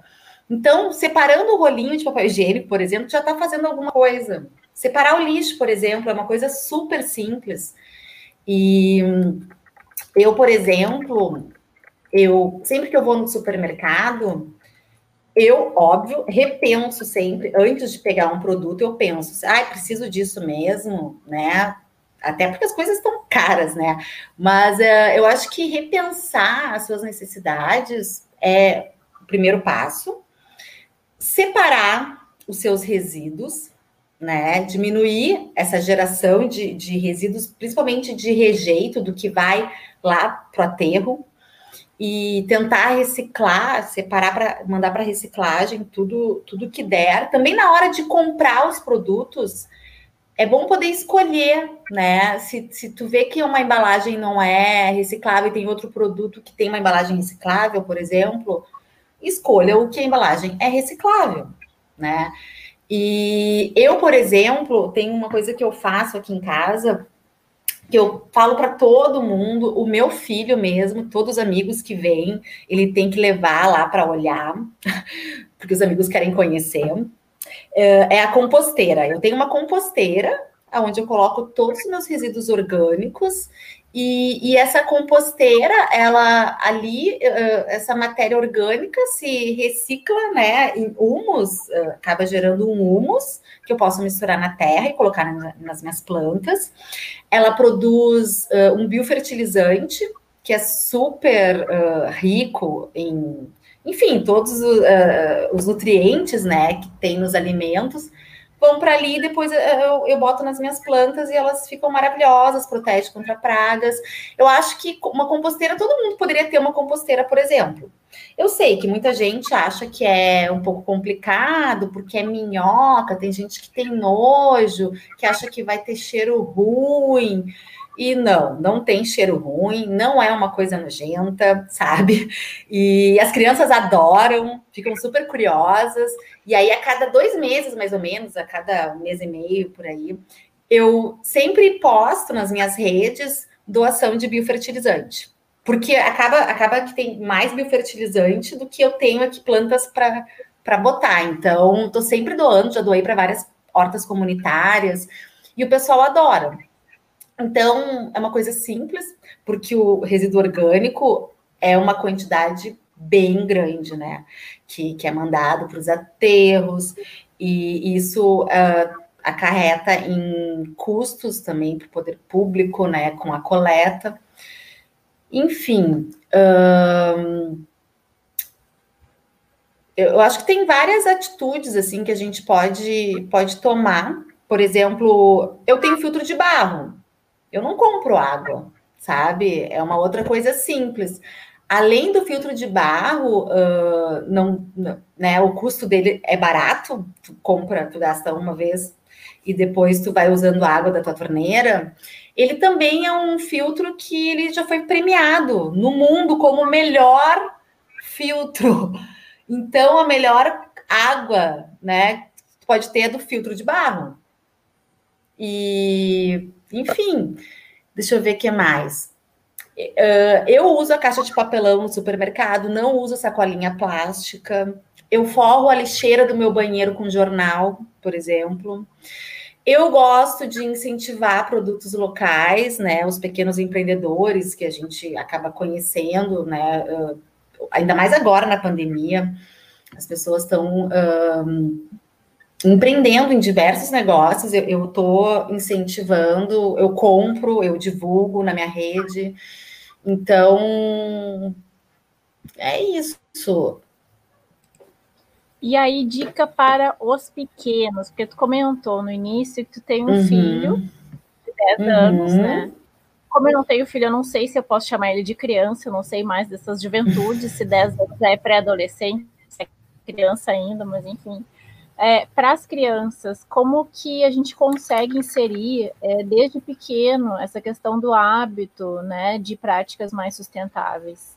Então, 0.48 0.92
separando 0.92 1.52
o 1.52 1.59
rolinho 1.59 1.96
de 1.96 2.05
papel 2.05 2.26
higiênico, 2.26 2.68
por 2.68 2.81
exemplo, 2.81 3.09
já 3.09 3.20
está 3.20 3.37
fazendo 3.37 3.66
alguma 3.66 3.90
coisa. 3.90 4.48
Separar 4.74 5.20
o 5.20 5.24
lixo, 5.24 5.59
por 5.59 5.68
exemplo, 5.68 6.11
é 6.11 6.12
uma 6.12 6.26
coisa 6.26 6.48
super 6.48 7.02
simples. 7.02 7.74
E 8.46 9.02
eu, 10.16 10.35
por 10.35 10.48
exemplo, 10.48 11.48
eu 12.12 12.61
sempre 12.64 12.90
que 12.90 12.96
eu 12.96 13.05
vou 13.05 13.16
no 13.16 13.28
supermercado, 13.28 14.55
eu, 15.35 15.72
óbvio, 15.74 16.24
repenso 16.28 17.05
sempre, 17.05 17.52
antes 17.57 17.92
de 17.92 17.98
pegar 17.98 18.33
um 18.33 18.40
produto, 18.40 18.83
eu 18.83 18.94
penso, 18.94 19.46
ah, 19.46 19.64
preciso 19.64 20.09
disso 20.11 20.44
mesmo, 20.44 21.20
né? 21.26 21.74
Até 22.20 22.48
porque 22.48 22.64
as 22.64 22.74
coisas 22.74 22.98
estão 22.98 23.22
caras, 23.28 23.74
né? 23.74 23.98
Mas 24.38 24.78
uh, 24.78 25.16
eu 25.16 25.24
acho 25.24 25.48
que 25.50 25.68
repensar 25.70 26.74
as 26.74 26.87
suas 26.87 27.02
necessidades 27.02 28.28
é 28.40 28.92
o 29.20 29.26
primeiro 29.26 29.62
passo 29.62 30.21
separar 31.22 32.26
os 32.48 32.58
seus 32.58 32.82
resíduos, 32.82 33.70
né? 34.18 34.64
Diminuir 34.64 35.52
essa 35.54 35.80
geração 35.80 36.48
de, 36.48 36.74
de 36.74 36.98
resíduos, 36.98 37.46
principalmente 37.46 38.12
de 38.12 38.32
rejeito, 38.32 39.00
do 39.00 39.12
que 39.12 39.30
vai 39.30 39.70
lá 40.02 40.28
para 40.52 40.62
o 40.62 40.68
aterro, 40.68 41.24
e 41.98 42.44
tentar 42.48 42.96
reciclar, 42.96 43.88
separar 43.88 44.35
para 44.35 44.64
mandar 44.66 44.90
para 44.90 45.04
reciclagem 45.04 45.85
tudo, 45.85 46.42
tudo 46.44 46.70
que 46.70 46.82
der. 46.82 47.30
Também 47.30 47.54
na 47.54 47.72
hora 47.72 47.90
de 47.90 48.02
comprar 48.04 48.68
os 48.68 48.80
produtos, 48.80 49.68
é 50.37 50.44
bom 50.44 50.66
poder 50.66 50.87
escolher, 50.87 51.70
né? 51.88 52.40
Se, 52.40 52.68
se 52.72 52.90
tu 52.90 53.06
vê 53.06 53.26
que 53.26 53.44
uma 53.44 53.61
embalagem 53.61 54.18
não 54.18 54.42
é 54.42 54.90
reciclável 54.90 55.50
e 55.50 55.54
tem 55.54 55.68
outro 55.68 55.88
produto 55.88 56.42
que 56.42 56.52
tem 56.52 56.68
uma 56.68 56.78
embalagem 56.78 57.14
reciclável, 57.14 57.82
por 57.82 57.96
exemplo, 57.96 58.66
escolha 59.22 59.76
o 59.76 59.88
que 59.88 60.00
a 60.00 60.02
embalagem 60.02 60.56
é 60.61 60.68
reciclável, 60.68 61.48
né? 61.96 62.32
E 62.90 63.72
eu, 63.74 63.96
por 63.96 64.12
exemplo, 64.12 64.92
tenho 64.92 65.14
uma 65.14 65.30
coisa 65.30 65.54
que 65.54 65.64
eu 65.64 65.72
faço 65.72 66.16
aqui 66.16 66.35
em 66.35 66.40
casa, 66.40 67.06
que 67.90 67.98
eu 67.98 68.28
falo 68.32 68.56
para 68.56 68.70
todo 68.70 69.22
mundo, 69.22 69.78
o 69.78 69.87
meu 69.87 70.11
filho 70.11 70.58
mesmo, 70.58 71.08
todos 71.08 71.32
os 71.32 71.38
amigos 71.38 71.80
que 71.82 71.94
vêm, 71.94 72.40
ele 72.68 72.92
tem 72.92 73.11
que 73.11 73.20
levar 73.20 73.66
lá 73.68 73.88
para 73.88 74.11
olhar, 74.11 74.54
porque 75.58 75.74
os 75.74 75.82
amigos 75.82 76.08
querem 76.08 76.35
conhecer. 76.35 77.04
É, 77.74 78.16
é 78.16 78.22
a 78.22 78.32
composteira. 78.32 79.06
Eu 79.06 79.20
tenho 79.20 79.37
uma 79.37 79.48
composteira 79.48 80.38
onde 80.74 81.00
eu 81.00 81.06
coloco 81.06 81.42
todos 81.46 81.80
os 81.80 81.90
meus 81.90 82.06
resíduos 82.06 82.48
orgânicos 82.48 83.50
e, 83.94 84.50
e, 84.52 84.57
essa 84.57 84.83
composteira, 84.83 85.74
ela 85.92 86.59
ali, 86.62 87.18
essa 87.66 87.94
matéria 87.94 88.38
orgânica 88.38 89.00
se 89.18 89.52
recicla, 89.52 90.33
né, 90.33 90.72
em 90.76 90.94
humus, 90.98 91.70
acaba 91.70 92.24
gerando 92.24 92.68
um 92.70 92.81
humus 92.81 93.40
que 93.66 93.72
eu 93.72 93.76
posso 93.76 94.02
misturar 94.02 94.40
na 94.40 94.57
terra 94.57 94.88
e 94.88 94.94
colocar 94.94 95.24
nas 95.61 95.83
minhas 95.83 96.00
plantas. 96.00 96.72
Ela 97.31 97.52
produz 97.52 98.48
um 98.78 98.88
biofertilizante 98.88 100.02
que 100.42 100.52
é 100.52 100.59
super 100.59 101.66
rico 102.12 102.90
em, 102.94 103.52
enfim, 103.85 104.24
todos 104.24 104.61
os 105.52 105.66
nutrientes, 105.66 106.44
né, 106.44 106.74
que 106.74 106.90
tem 107.00 107.18
nos 107.18 107.35
alimentos 107.35 108.11
vão 108.62 108.79
para 108.79 108.94
ali, 108.94 109.20
depois 109.20 109.51
eu, 109.51 110.07
eu 110.07 110.18
boto 110.20 110.44
nas 110.44 110.61
minhas 110.61 110.79
plantas 110.79 111.29
e 111.29 111.35
elas 111.35 111.68
ficam 111.68 111.90
maravilhosas, 111.90 112.64
protege 112.64 113.11
contra 113.11 113.35
pragas. 113.35 113.96
Eu 114.38 114.46
acho 114.46 114.79
que 114.79 115.01
uma 115.05 115.27
composteira, 115.27 115.77
todo 115.77 116.01
mundo 116.01 116.16
poderia 116.16 116.48
ter 116.48 116.61
uma 116.61 116.72
composteira, 116.72 117.25
por 117.25 117.38
exemplo. 117.38 117.90
Eu 118.38 118.48
sei 118.48 118.77
que 118.77 118.87
muita 118.87 119.12
gente 119.12 119.53
acha 119.53 119.87
que 119.87 120.05
é 120.05 120.48
um 120.53 120.62
pouco 120.62 120.83
complicado, 120.83 121.88
porque 121.88 122.16
é 122.16 122.22
minhoca, 122.22 123.16
tem 123.16 123.33
gente 123.33 123.61
que 123.61 123.68
tem 123.68 123.87
nojo, 123.87 124.92
que 125.18 125.27
acha 125.27 125.51
que 125.51 125.64
vai 125.64 125.79
ter 125.79 125.96
cheiro 125.96 126.40
ruim. 126.40 127.46
E 127.98 128.14
não, 128.14 128.59
não 128.59 128.83
tem 128.83 129.05
cheiro 129.05 129.37
ruim, 129.37 129.87
não 129.87 130.22
é 130.22 130.33
uma 130.33 130.52
coisa 130.52 130.78
nojenta, 130.78 131.66
sabe? 131.68 132.28
E 132.70 133.20
as 133.20 133.31
crianças 133.31 133.70
adoram, 133.70 134.62
ficam 134.72 134.96
super 134.96 135.26
curiosas. 135.26 136.11
E 136.46 136.55
aí, 136.55 136.70
a 136.70 136.81
cada 136.81 137.07
dois 137.07 137.37
meses, 137.38 137.74
mais 137.74 137.92
ou 137.92 137.98
menos, 137.98 138.37
a 138.37 138.44
cada 138.44 138.94
mês 138.94 139.20
e 139.20 139.26
meio 139.26 139.70
por 139.70 139.87
aí, 139.87 140.18
eu 140.70 141.18
sempre 141.22 141.78
posto 141.81 142.33
nas 142.33 142.50
minhas 142.50 142.76
redes 142.76 143.46
doação 143.66 144.16
de 144.16 144.26
biofertilizante. 144.26 145.31
Porque 145.64 145.94
acaba, 145.94 146.38
acaba 146.38 146.81
que 146.81 146.94
tem 146.94 147.20
mais 147.20 147.52
biofertilizante 147.52 148.57
do 148.57 148.66
que 148.66 148.83
eu 148.83 148.92
tenho 148.92 149.22
aqui 149.22 149.38
plantas 149.40 149.87
para 149.87 150.78
botar. 150.78 151.24
Então, 151.24 151.87
estou 151.87 152.02
sempre 152.02 152.35
doando, 152.35 152.72
já 152.72 152.81
doei 152.81 153.02
para 153.02 153.14
várias 153.14 153.46
hortas 153.72 154.05
comunitárias, 154.05 155.07
e 155.57 155.62
o 155.62 155.68
pessoal 155.68 156.00
adora. 156.00 156.59
Então, 157.38 158.10
é 158.14 158.18
uma 158.18 158.32
coisa 158.32 158.52
simples, 158.52 159.04
porque 159.44 159.74
o 159.74 160.00
resíduo 160.00 160.40
orgânico 160.40 161.32
é 161.60 161.76
uma 161.76 161.94
quantidade 161.94 162.78
bem 162.96 163.46
grande, 163.46 163.96
né? 163.96 164.24
Que, 164.66 164.94
que 164.94 165.06
é 165.06 165.10
mandado 165.10 165.66
para 165.66 165.78
os 165.78 165.88
aterros, 165.88 166.94
e 167.38 167.96
isso 167.96 168.44
uh, 168.44 169.02
acarreta 169.22 169.94
em 169.94 170.72
custos 170.76 171.40
também 171.40 171.78
para 171.78 171.86
o 171.86 171.90
poder 171.90 172.18
público, 172.28 172.86
né? 172.86 173.10
Com 173.12 173.32
a 173.32 173.40
coleta. 173.40 174.18
Enfim. 175.30 176.10
eu 179.96 180.20
acho 180.20 180.40
que 180.40 180.46
tem 180.46 180.66
várias 180.66 181.06
atitudes 181.06 181.74
assim 181.74 182.04
que 182.04 182.12
a 182.12 182.14
gente 182.14 182.42
pode, 182.42 183.26
pode 183.30 183.56
tomar. 183.60 184.24
Por 184.46 184.60
exemplo, 184.60 185.58
eu 185.66 185.78
tenho 185.78 185.96
filtro 185.96 186.24
de 186.24 186.34
barro. 186.34 187.01
Eu 187.52 187.62
não 187.62 187.76
compro 187.76 188.16
água, 188.16 188.72
sabe? 188.98 189.64
É 189.70 189.82
uma 189.82 189.98
outra 189.98 190.24
coisa 190.24 190.52
simples. 190.52 191.20
Além 191.68 192.12
do 192.12 192.24
filtro 192.24 192.54
de 192.54 192.66
barro, 192.66 193.44
uh, 193.46 194.22
não, 194.28 194.66
né, 195.16 195.40
o 195.40 195.54
custo 195.54 195.86
dele 195.86 196.20
é 196.24 196.36
barato, 196.36 197.06
tu 197.22 197.34
compra, 197.42 197.86
tu 197.86 197.98
gasta 197.98 198.34
uma 198.34 198.54
vez 198.54 198.96
e 199.44 199.52
depois 199.52 200.00
tu 200.00 200.12
vai 200.12 200.30
usando 200.30 200.62
a 200.62 200.68
água 200.68 200.90
da 200.90 201.02
tua 201.02 201.14
torneira. 201.14 201.94
Ele 202.36 202.54
também 202.54 203.06
é 203.06 203.12
um 203.12 203.38
filtro 203.38 203.96
que 203.96 204.30
ele 204.30 204.52
já 204.52 204.66
foi 204.66 204.80
premiado 204.86 205.72
no 205.72 205.90
mundo 205.90 206.38
como 206.38 206.62
o 206.62 206.70
melhor 206.70 207.56
filtro. 208.02 208.92
Então, 209.48 209.98
a 209.98 210.06
melhor 210.06 210.66
água, 210.88 211.66
né, 211.82 212.28
pode 212.66 212.90
ter 212.90 213.00
é 213.00 213.08
do 213.08 213.18
filtro 213.18 213.54
de 213.54 213.64
barro. 213.64 214.16
E 215.44 216.52
enfim, 216.72 217.37
deixa 217.96 218.14
eu 218.14 218.22
ver 218.22 218.37
o 218.37 218.38
que 218.38 218.48
mais. 218.48 219.12
Uh, 219.76 220.46
eu 220.46 220.66
uso 220.78 220.94
a 220.94 220.98
caixa 220.98 221.20
de 221.24 221.35
papelão 221.35 221.83
no 221.83 221.88
supermercado, 221.88 222.68
não 222.68 222.96
uso 222.96 223.16
sacolinha 223.16 223.76
plástica. 223.76 224.81
Eu 225.11 225.24
forro 225.24 225.68
a 225.68 225.74
lixeira 225.74 226.28
do 226.28 226.37
meu 226.37 226.52
banheiro 226.52 226.94
com 226.94 227.11
jornal, 227.11 227.81
por 228.00 228.14
exemplo. 228.14 228.87
Eu 229.66 229.90
gosto 229.90 230.46
de 230.46 230.64
incentivar 230.64 231.48
produtos 231.48 231.92
locais, 231.92 232.78
né? 232.78 233.05
Os 233.05 233.18
pequenos 233.18 233.59
empreendedores 233.59 234.55
que 234.55 234.64
a 234.64 234.70
gente 234.70 235.16
acaba 235.16 235.50
conhecendo, 235.50 236.46
né? 236.46 236.85
Uh, 236.85 237.20
ainda 237.68 237.96
mais 237.96 238.12
agora 238.12 238.46
na 238.46 238.59
pandemia, 238.59 239.35
as 239.96 240.07
pessoas 240.07 240.44
estão 240.44 240.88
empreendendo 242.64 243.33
em 243.33 243.40
diversos 243.40 243.90
negócios, 243.90 244.53
eu 244.53 244.85
estou 244.85 245.51
incentivando, 245.51 246.79
eu 246.79 246.94
compro, 246.94 247.62
eu 247.62 247.77
divulgo 247.77 248.42
na 248.42 248.55
minha 248.55 248.68
rede. 248.68 249.35
Então, 250.05 251.55
é 252.57 252.83
isso. 252.83 253.81
E 255.61 255.77
aí, 255.77 256.05
dica 256.05 256.46
para 256.46 256.96
os 257.01 257.31
pequenos, 257.31 258.09
porque 258.11 258.27
tu 258.27 258.37
comentou 258.37 259.03
no 259.03 259.11
início 259.11 259.64
que 259.64 259.72
tu 259.72 259.81
tem 259.81 260.05
um 260.05 260.11
uhum. 260.11 260.27
filho 260.27 260.77
de 260.77 261.53
10 261.77 261.79
uhum. 261.79 261.94
anos, 261.94 262.35
né? 262.35 262.72
como 263.33 263.48
eu 263.48 263.55
não 263.55 263.64
tenho 263.64 263.87
filho, 263.87 264.05
eu 264.05 264.12
não 264.12 264.22
sei 264.22 264.46
se 264.46 264.59
eu 264.59 264.62
posso 264.62 264.87
chamar 264.87 265.11
ele 265.11 265.22
de 265.22 265.35
criança, 265.35 265.88
eu 265.88 265.92
não 265.92 266.03
sei 266.03 266.22
mais 266.22 266.48
dessas 266.48 266.83
juventudes, 266.83 267.51
se 267.53 267.64
10 267.64 267.98
anos 267.98 268.20
é 268.20 268.37
pré-adolescente, 268.37 269.27
se 269.48 269.62
é 269.62 269.66
criança 270.05 270.51
ainda, 270.51 270.85
mas 270.85 271.07
enfim. 271.07 271.42
É, 272.02 272.26
para 272.34 272.50
as 272.50 272.66
crianças, 272.66 273.46
como 273.48 273.84
que 273.84 274.24
a 274.24 274.30
gente 274.32 274.56
consegue 274.56 275.16
inserir 275.16 275.92
é, 276.02 276.24
desde 276.24 276.60
pequeno 276.60 277.38
essa 277.38 277.60
questão 277.60 278.00
do 278.00 278.12
hábito, 278.12 279.00
né, 279.02 279.38
de 279.38 279.54
práticas 279.54 280.12
mais 280.12 280.34
sustentáveis? 280.34 281.36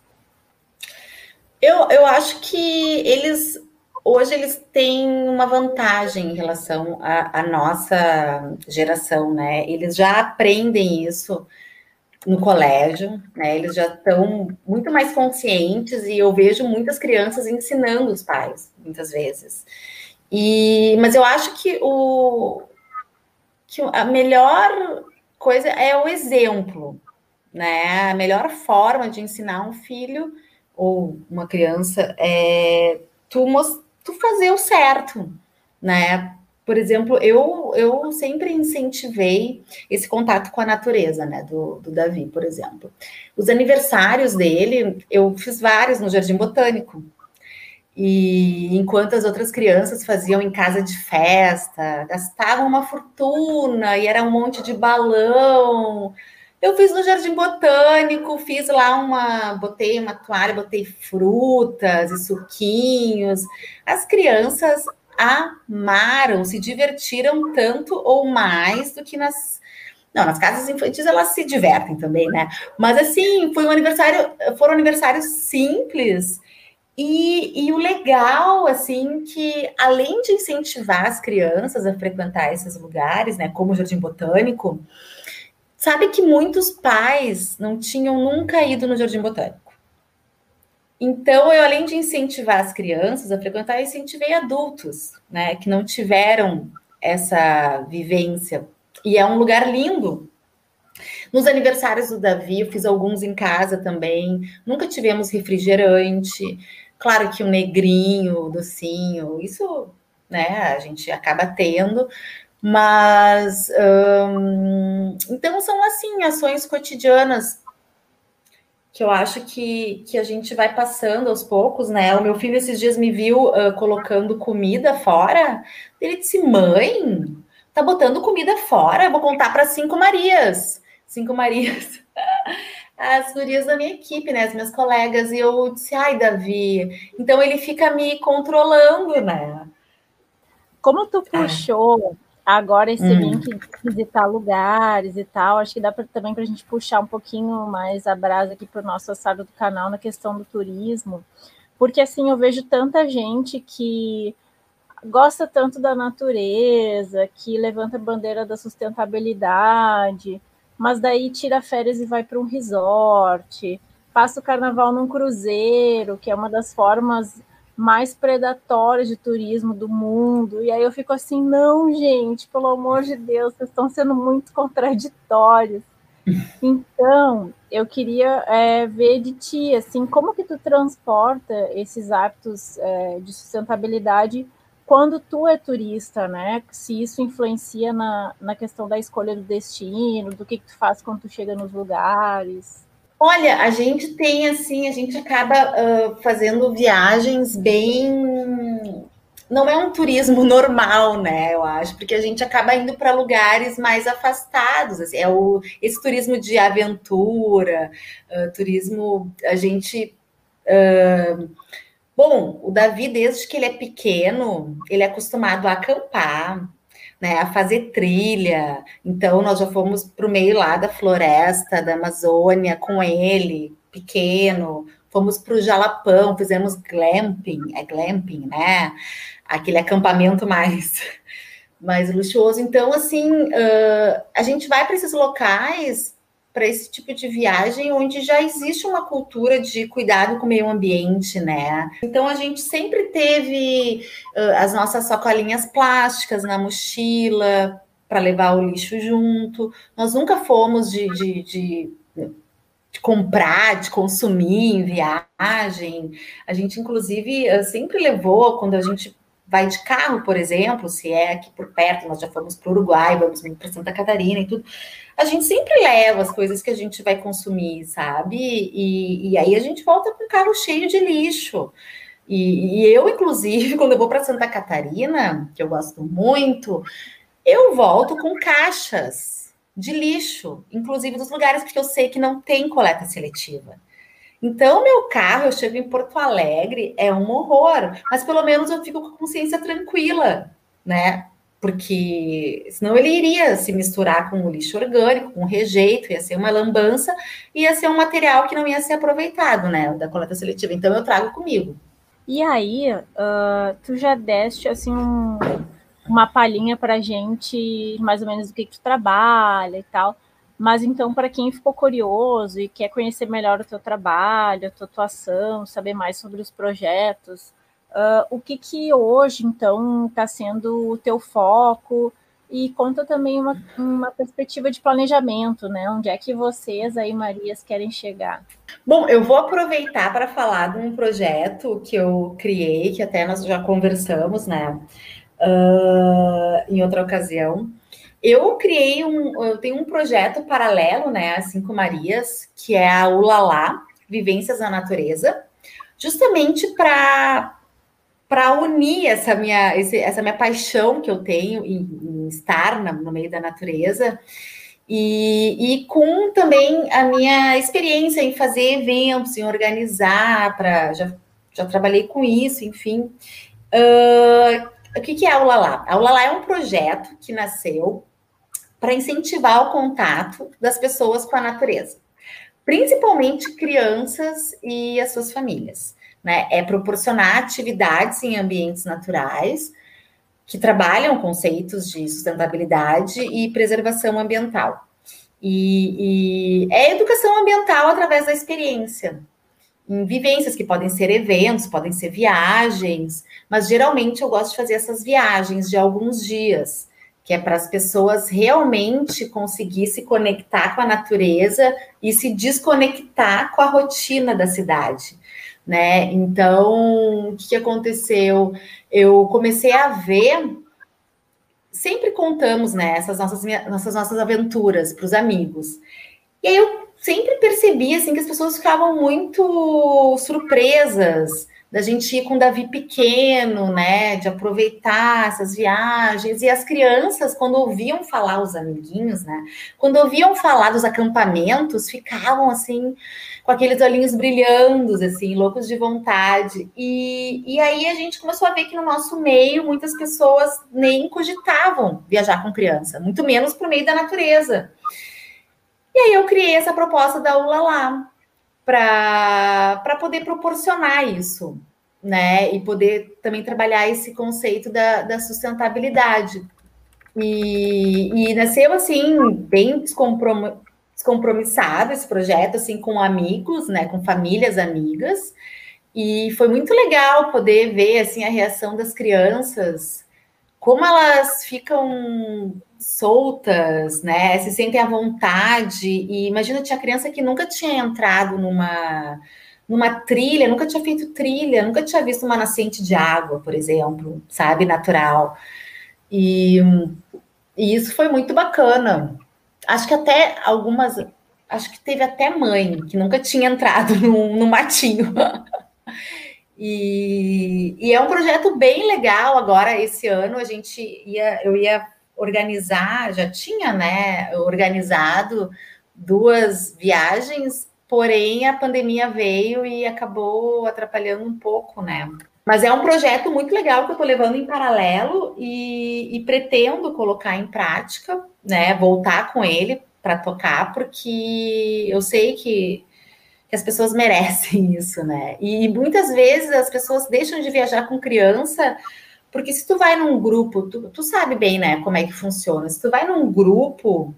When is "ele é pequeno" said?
213.57-214.77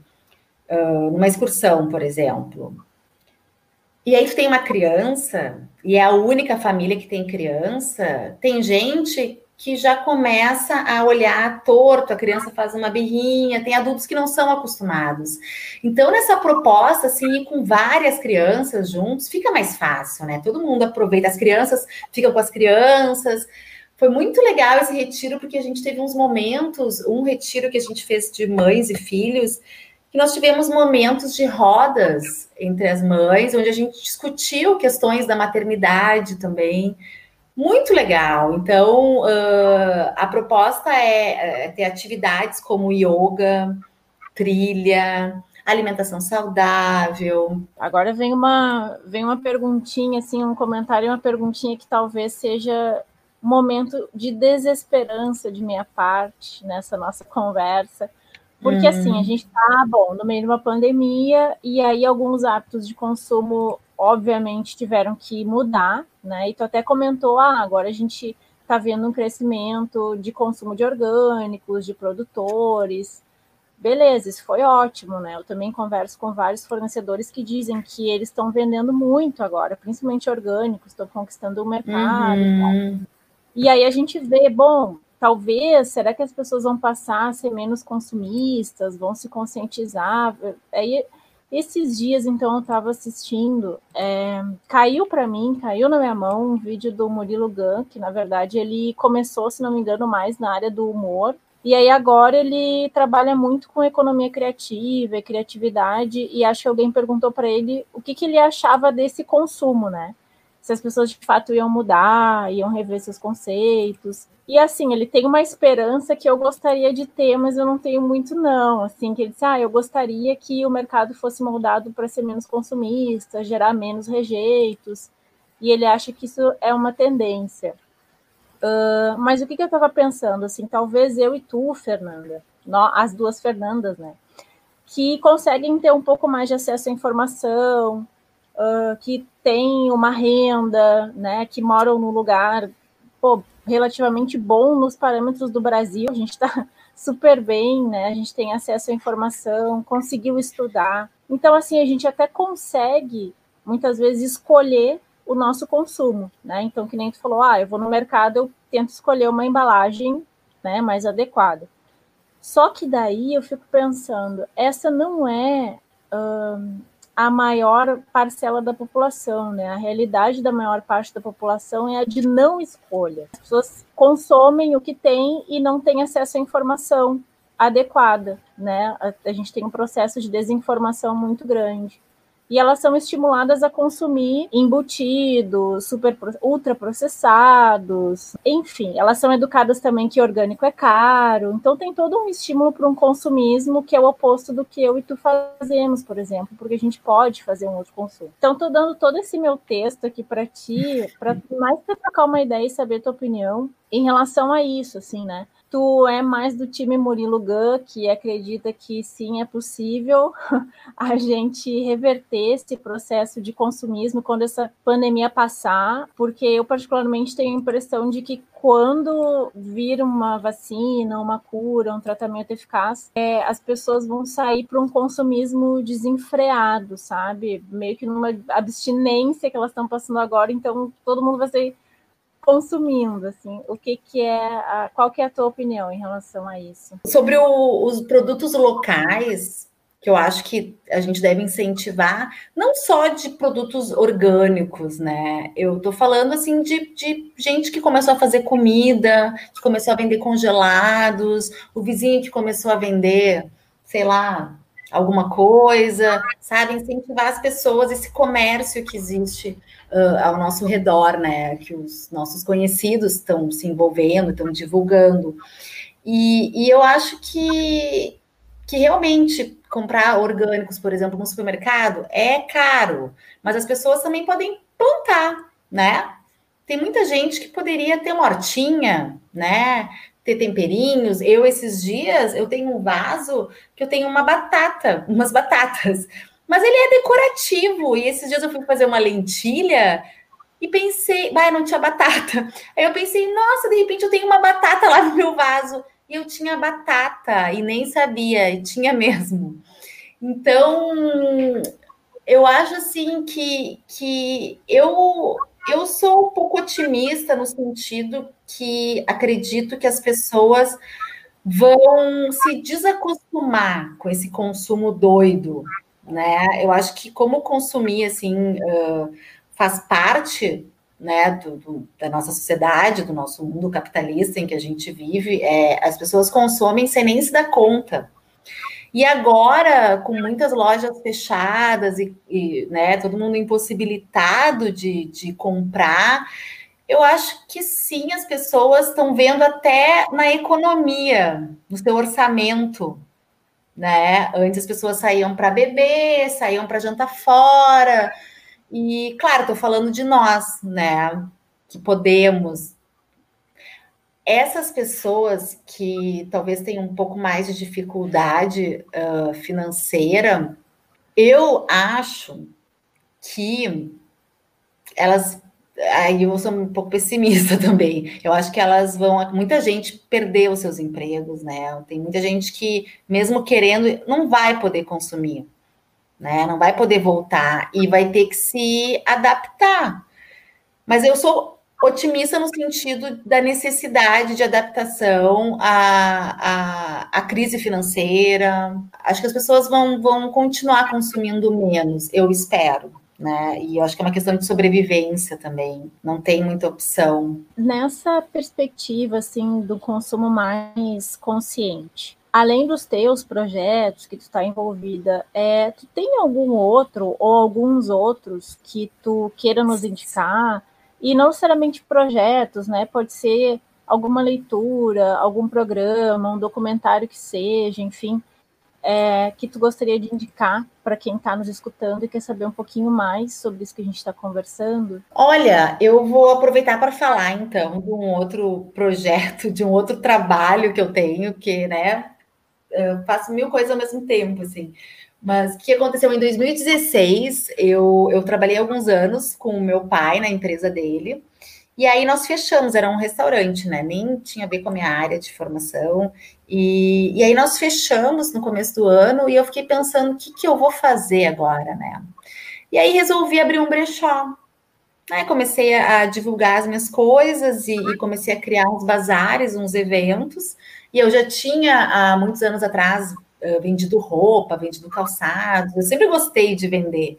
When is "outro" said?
197.78-197.94, 406.52-407.16, 428.14-428.72, 429.70-429.98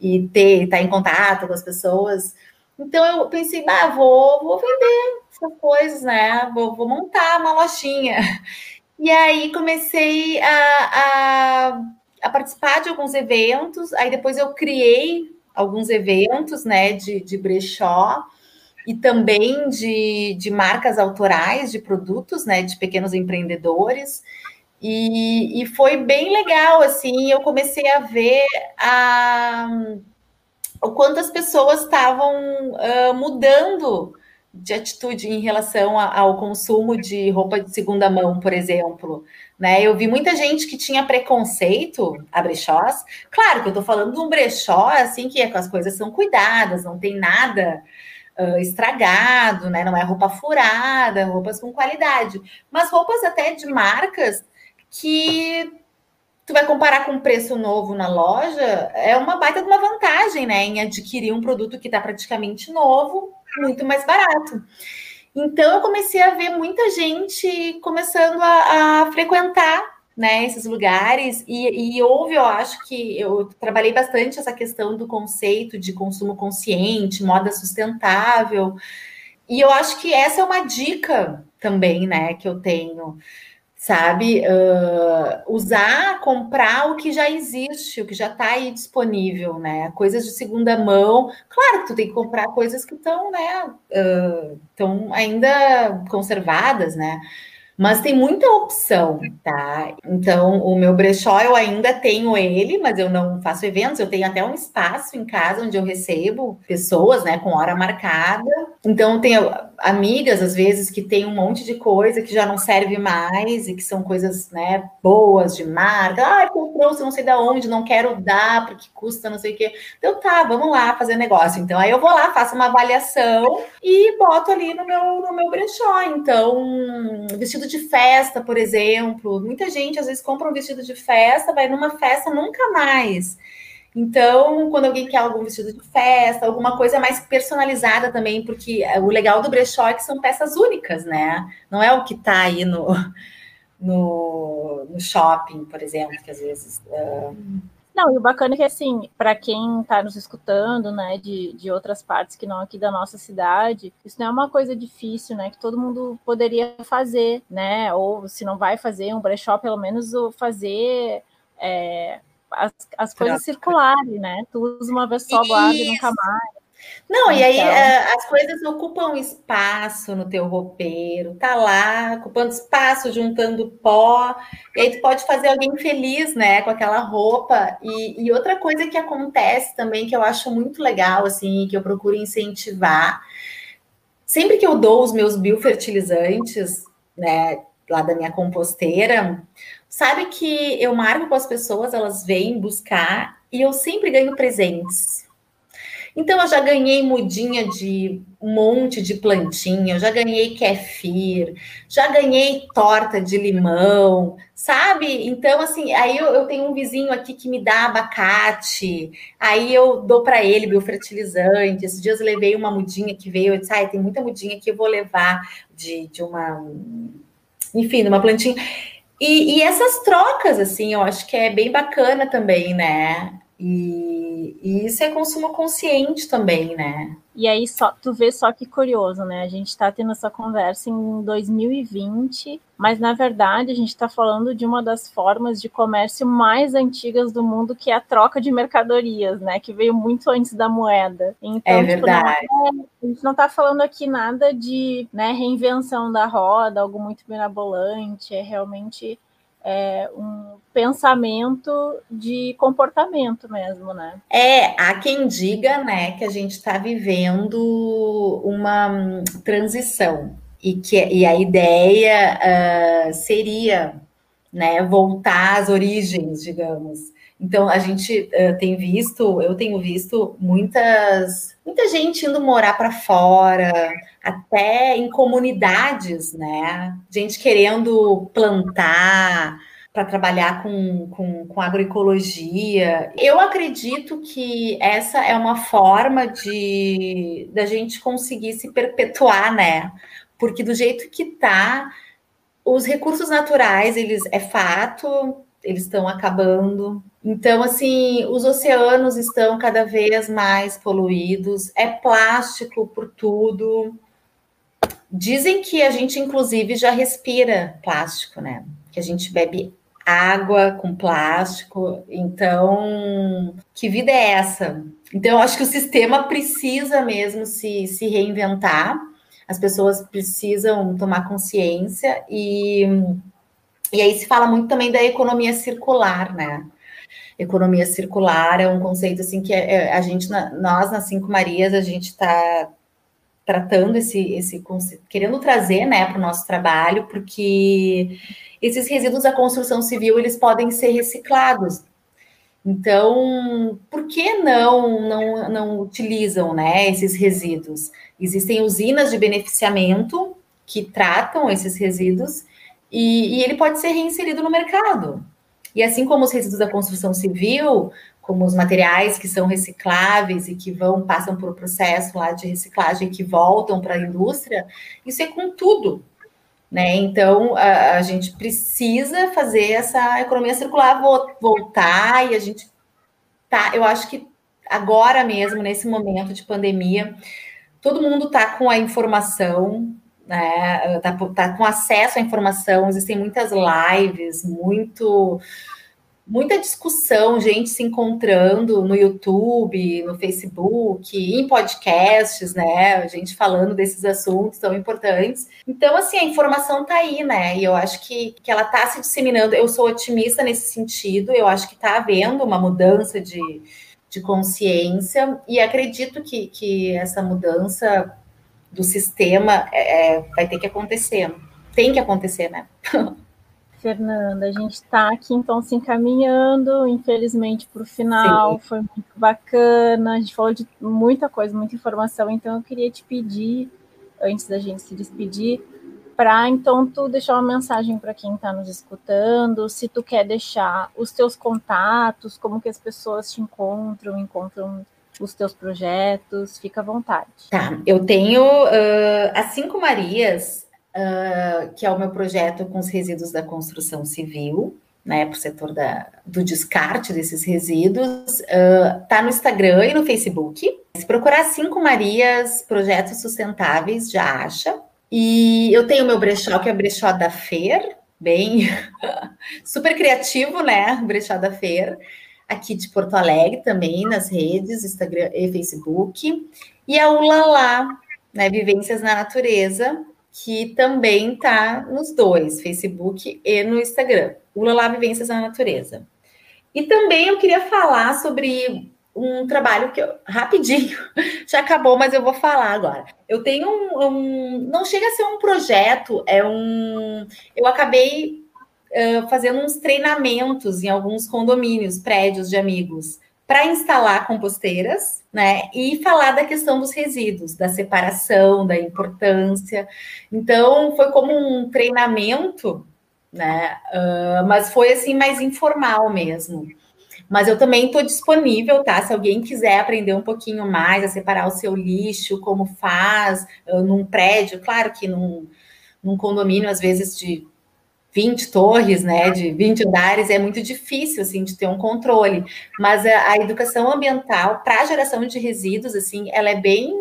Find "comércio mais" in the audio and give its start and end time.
235.68-236.72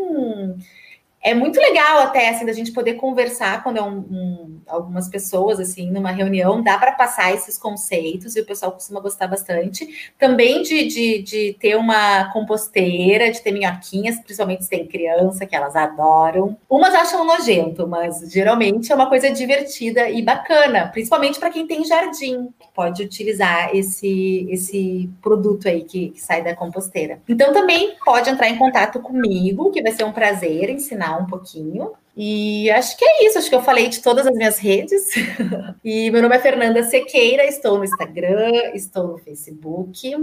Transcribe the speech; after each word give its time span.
é 1.22 1.34
muito 1.34 1.59
legal 1.59 1.99
até 1.99 2.30
assim 2.30 2.45
da 2.45 2.53
gente 2.53 2.72
poder 2.72 2.93
conversar 2.93 3.63
quando 3.63 3.78
é 3.78 3.82
um, 3.82 3.97
um, 3.97 4.61
algumas 4.68 5.09
pessoas 5.09 5.59
assim 5.59 5.91
numa 5.91 6.11
reunião 6.11 6.61
dá 6.61 6.78
para 6.78 6.91
passar 6.91 7.34
esses 7.34 7.57
conceitos 7.57 8.36
e 8.36 8.41
o 8.41 8.45
pessoal 8.45 8.72
costuma 8.72 8.99
gostar 8.99 9.28
bastante. 9.28 10.11
Também 10.18 10.61
de, 10.61 10.86
de, 10.88 11.22
de, 11.22 11.57
ter 11.59 11.76
uma 11.76 12.32
composteira 12.32 13.32
de 13.32 13.41
ter 13.41 13.51
minhoquinhas 13.51 14.20
principalmente 14.20 14.63
se 14.63 14.70
tem 14.70 14.86
criança 14.86 15.45
que 15.45 15.55
elas 15.55 15.76
adoram. 15.76 16.55
Umas 16.70 16.93
acham 16.93 17.26
nojento 17.26 17.88
mas 17.88 18.32
geralmente 18.32 18.91
é 18.91 18.95
uma 18.95 19.09
coisa 19.09 19.30
divertida 19.32 20.09
e 20.09 20.22
bacana 20.22 20.88
principalmente 20.88 21.39
para 21.39 21.49
quem 21.49 21.65
tem 21.68 21.84
jardim 21.84 22.49
pode 22.74 23.03
utilizar 23.03 23.76
esse 23.76 24.47
esse 24.49 25.09
produto 25.22 25.68
aí 25.68 25.84
que, 25.84 26.09
que 26.09 26.22
sai 26.22 26.43
da 26.43 26.55
composteira. 26.55 27.20
Então 27.28 27.51
também 27.51 27.95
pode 28.05 28.30
entrar 28.30 28.47
em 28.47 28.57
contato 28.57 28.99
comigo 28.99 29.72
que 29.72 29.82
vai 29.82 29.91
ser 29.91 30.03
um 30.03 30.11
prazer 30.11 30.70
ensinar 30.70 31.16
um 31.18 31.26
pouquinho. 31.26 31.93
E 32.15 32.70
acho 32.72 32.97
que 32.97 33.05
é 33.05 33.28
isso, 33.28 33.38
acho 33.38 33.49
que 33.49 33.55
eu 33.55 33.61
falei 33.61 33.89
de 33.89 34.01
todas 34.01 34.26
as 34.26 34.36
minhas 34.36 34.57
redes. 34.57 35.09
e 35.84 36.09
meu 36.09 36.22
nome 36.22 36.36
é 36.36 36.39
Fernanda 36.39 36.82
Sequeira, 36.84 37.45
estou 37.45 37.78
no 37.78 37.84
Instagram, 37.84 38.72
estou 38.74 39.07
no 39.07 39.18
Facebook. 39.18 40.15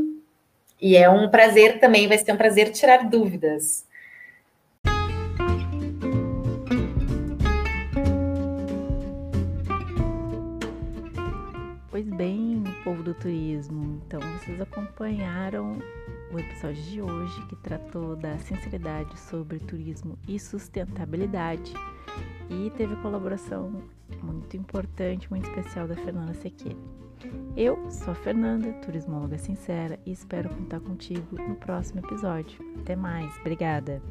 E 0.80 0.96
é 0.96 1.08
um 1.08 1.30
prazer 1.30 1.78
também, 1.78 2.08
vai 2.08 2.18
ser 2.18 2.32
um 2.32 2.36
prazer 2.36 2.70
tirar 2.72 3.08
dúvidas. 3.08 3.86
Pois 11.90 12.06
bem, 12.06 12.64
povo 12.82 13.04
do 13.04 13.14
turismo, 13.14 14.02
então 14.04 14.20
vocês 14.20 14.60
acompanharam 14.60 15.78
o 16.34 16.38
episódio 16.38 16.82
de 16.82 17.00
hoje 17.00 17.46
que 17.46 17.54
tratou 17.56 18.16
da 18.16 18.36
sinceridade 18.38 19.18
sobre 19.20 19.60
turismo 19.60 20.18
e 20.26 20.38
sustentabilidade 20.38 21.72
e 22.50 22.70
teve 22.76 22.96
colaboração 22.96 23.82
muito 24.20 24.56
importante, 24.56 25.30
muito 25.30 25.48
especial 25.48 25.86
da 25.86 25.94
Fernanda 25.94 26.34
Sequeira. 26.34 26.78
Eu 27.56 27.88
sou 27.90 28.12
a 28.12 28.16
Fernanda, 28.16 28.72
turismóloga 28.84 29.38
sincera, 29.38 29.98
e 30.04 30.12
espero 30.12 30.48
contar 30.48 30.80
contigo 30.80 31.40
no 31.40 31.54
próximo 31.54 32.00
episódio. 32.00 32.60
Até 32.80 32.96
mais, 32.96 33.34
obrigada! 33.38 34.02